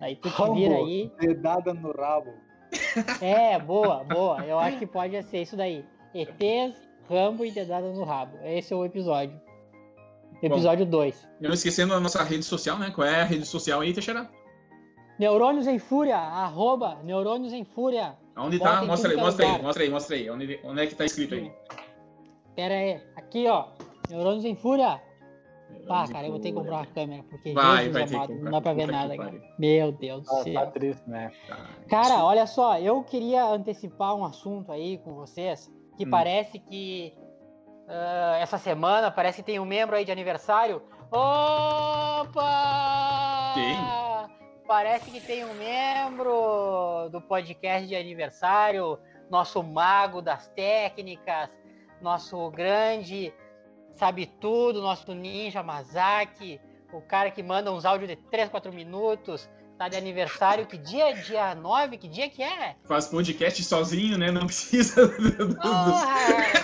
[0.00, 1.10] Aí tu te vira aí.
[1.18, 2.30] Dedada no rabo.
[3.22, 4.44] É, boa, boa.
[4.44, 5.84] Eu acho que pode ser isso daí.
[6.14, 6.76] ETs,
[7.08, 8.36] Rambo e Dedada no rabo.
[8.42, 9.38] Esse é o episódio.
[10.42, 11.28] Episódio 2.
[11.40, 12.90] Não esquecendo a nossa rede social, né?
[12.90, 14.28] Qual é a rede social aí, Teixeira?
[15.18, 18.16] Neurônios em Fúria, arroba Neurônios em Fúria.
[18.36, 18.84] Onde tá?
[18.84, 20.30] Mostra aí, mostra aí, mostra aí, mostra aí.
[20.30, 21.52] Onde, onde é que tá escrito aí?
[22.56, 23.00] Pera aí.
[23.14, 23.68] Aqui, ó.
[24.10, 25.00] Neurônios em Fúria.
[25.86, 28.50] Pá, cara, eu vou ter que comprar uma câmera, porque vai, Jesus vai amado, não
[28.52, 29.14] dá pra ver nada,
[29.58, 30.54] Meu Deus do ah, céu.
[30.54, 31.32] Tá triste, né?
[31.48, 36.10] Tá, cara, olha só, eu queria antecipar um assunto aí com vocês, que hum.
[36.10, 37.14] parece que
[37.88, 40.82] uh, essa semana parece que tem um membro aí de aniversário.
[41.10, 42.42] Opa!
[43.54, 43.76] Tem?
[44.66, 48.98] Parece que tem um membro do podcast de aniversário,
[49.30, 51.50] nosso mago das técnicas,
[52.00, 53.32] nosso grande
[53.96, 56.60] sabe tudo, nosso ninja Mazaki,
[56.92, 61.12] o cara que manda uns áudios de 3, 4 minutos, tá de aniversário, que dia?
[61.14, 61.96] Dia 9?
[61.96, 62.76] Que dia que é?
[62.84, 64.30] Faz podcast sozinho, né?
[64.30, 65.56] Não precisa do...
[65.56, 66.61] Porra!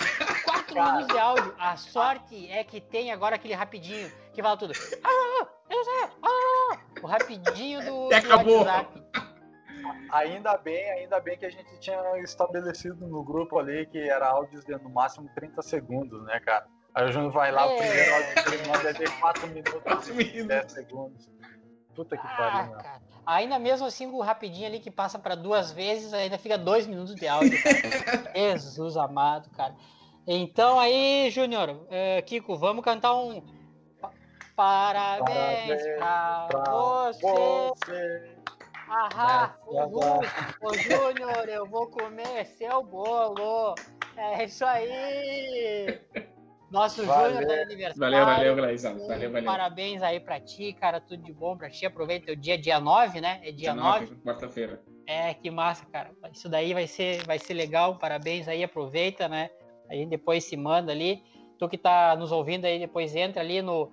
[1.07, 1.55] De áudio.
[1.57, 4.73] A sorte é que tem agora aquele rapidinho que fala tudo.
[5.03, 8.09] Ah, ah, ah, o rapidinho do,
[8.43, 9.03] do WhatsApp.
[10.11, 14.65] Ainda bem, ainda bem que a gente tinha estabelecido no grupo ali que era áudios
[14.65, 16.65] de no máximo 30 segundos, né, cara?
[16.93, 17.73] Aí o Júnior vai lá, é.
[17.73, 20.47] o primeiro áudio que ele manda é de 4 minutos, 4 minutos.
[20.47, 21.29] 10 segundos.
[21.95, 23.01] Puta que pariu, ah, cara.
[23.25, 27.13] Ainda mesmo assim, o rapidinho ali que passa para duas vezes, ainda fica dois minutos
[27.15, 27.57] de áudio.
[28.33, 29.75] Jesus amado, cara.
[30.27, 33.43] Então aí, Júnior, uh, Kiko, vamos cantar um
[34.55, 37.21] parabéns, parabéns pra, pra você.
[37.21, 38.39] você.
[38.89, 43.75] Ahá, ô, Júnior, eu vou comer seu bolo.
[44.17, 45.99] É isso aí.
[46.71, 47.99] Nosso Júnior da aniversário.
[47.99, 49.07] Valeu, valeu, Glaizão.
[49.07, 49.45] Valeu, valeu.
[49.45, 50.99] Parabéns aí pra ti, cara.
[50.99, 51.85] Tudo de bom pra ti.
[51.85, 53.39] Aproveita o dia, dia 9, né?
[53.43, 54.05] É dia, dia 9.
[54.07, 54.81] 9 quarta-feira.
[55.07, 56.11] É, que massa, cara.
[56.33, 57.97] Isso daí vai ser, vai ser legal.
[57.97, 59.49] Parabéns aí, aproveita, né?
[59.89, 61.23] Aí depois se manda ali.
[61.57, 63.91] Tu que tá nos ouvindo aí, depois entra ali no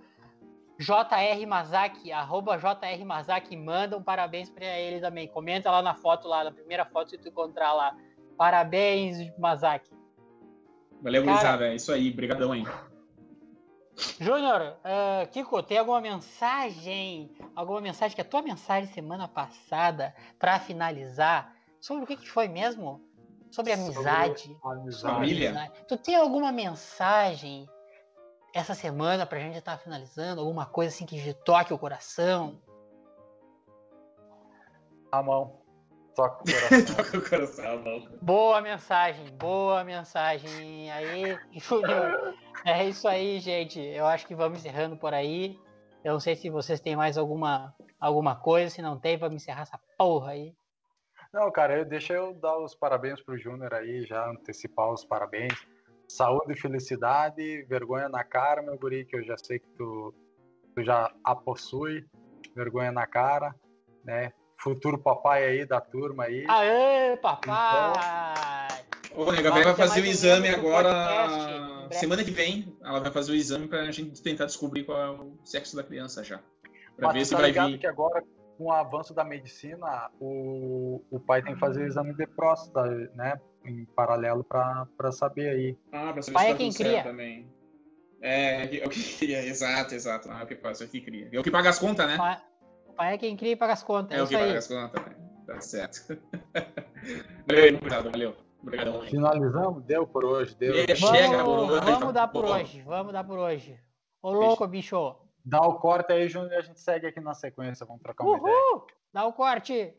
[0.79, 5.27] JR Mazaki, arroba JR Mazaki, manda um parabéns para ele também.
[5.27, 7.97] Comenta lá na foto, lá, na primeira foto, se tu encontrar lá.
[8.37, 9.91] Parabéns, Mazaki.
[11.01, 11.69] Valeu, gurizada.
[11.69, 12.11] É isso aí.
[12.11, 12.65] Obrigadão aí.
[14.21, 17.31] Júnior, uh, Kiko, tem alguma mensagem?
[17.55, 22.49] Alguma mensagem que a tua mensagem semana passada, para finalizar, sobre o que, que foi
[22.49, 23.01] mesmo?
[23.57, 24.55] Sobre amizade.
[24.61, 25.15] Sobre amizade.
[25.15, 25.73] Família.
[25.89, 27.67] Tu tem alguma mensagem
[28.55, 30.43] essa semana pra gente estar tá finalizando?
[30.43, 32.61] Alguma coisa assim que te toque o coração?
[35.11, 35.59] A mão.
[36.15, 36.97] Toca o coração.
[36.97, 40.93] Toca o coração, Boa mensagem, boa mensagem.
[40.93, 43.81] Aí, Júnior, é isso aí, gente.
[43.81, 45.59] Eu acho que vamos encerrando por aí.
[46.05, 48.69] Eu não sei se vocês têm mais alguma, alguma coisa.
[48.69, 50.55] Se não tem, vamos encerrar essa porra aí.
[51.37, 55.53] Não, cara, eu, deixa eu dar os parabéns pro Júnior aí, já antecipar os parabéns.
[56.09, 60.15] Saúde e felicidade, vergonha na cara, meu guri, que eu já sei que tu,
[60.75, 62.07] tu já a possui.
[62.55, 63.55] Vergonha na cara,
[64.03, 64.33] né?
[64.59, 66.47] futuro papai aí da turma aí.
[66.49, 68.69] Aê, papai!
[69.05, 69.27] Então...
[69.27, 71.87] Ô, a Gabriela vai fazer o exame agora.
[71.91, 75.37] Semana que vem, ela vai fazer o exame pra gente tentar descobrir qual é o
[75.45, 76.39] sexo da criança já.
[76.97, 77.79] Pra Mas ver se tá vai vir.
[77.79, 78.25] que agora,
[78.57, 82.89] com o avanço da medicina, o, o pai tem que fazer o exame de próstata,
[83.15, 83.41] né?
[83.65, 85.79] Em paralelo pra, pra saber aí.
[85.93, 87.03] Ah, pra saber pai se tá é quem cria.
[87.03, 87.51] também.
[88.21, 90.31] É, é o que cria, exato, exato.
[90.31, 91.29] Ah, é o que faz, é o que cria.
[91.33, 92.17] É o que paga as contas, né?
[92.17, 92.41] Pai
[92.97, 94.17] pai é quem cria e paga as contas.
[94.17, 95.17] É, é o que paga as contas, né?
[95.47, 96.19] Tá certo.
[97.47, 98.35] valeu, obrigado, valeu.
[98.63, 99.03] Obrigadão.
[99.03, 99.85] Finalizamos?
[99.85, 100.57] Deu por hoje.
[100.57, 100.75] Deu.
[100.75, 102.83] Vamos, chega por Vamos dar por hoje.
[102.83, 103.79] Vamos dar por hoje.
[104.21, 105.15] Ô, louco, bicho.
[105.49, 107.87] Dá o corte aí, Júnior, e a gente segue aqui na sequência.
[107.87, 108.49] Vamos trocar uma Uhul!
[108.49, 108.83] ideia.
[109.13, 109.95] Dá o corte.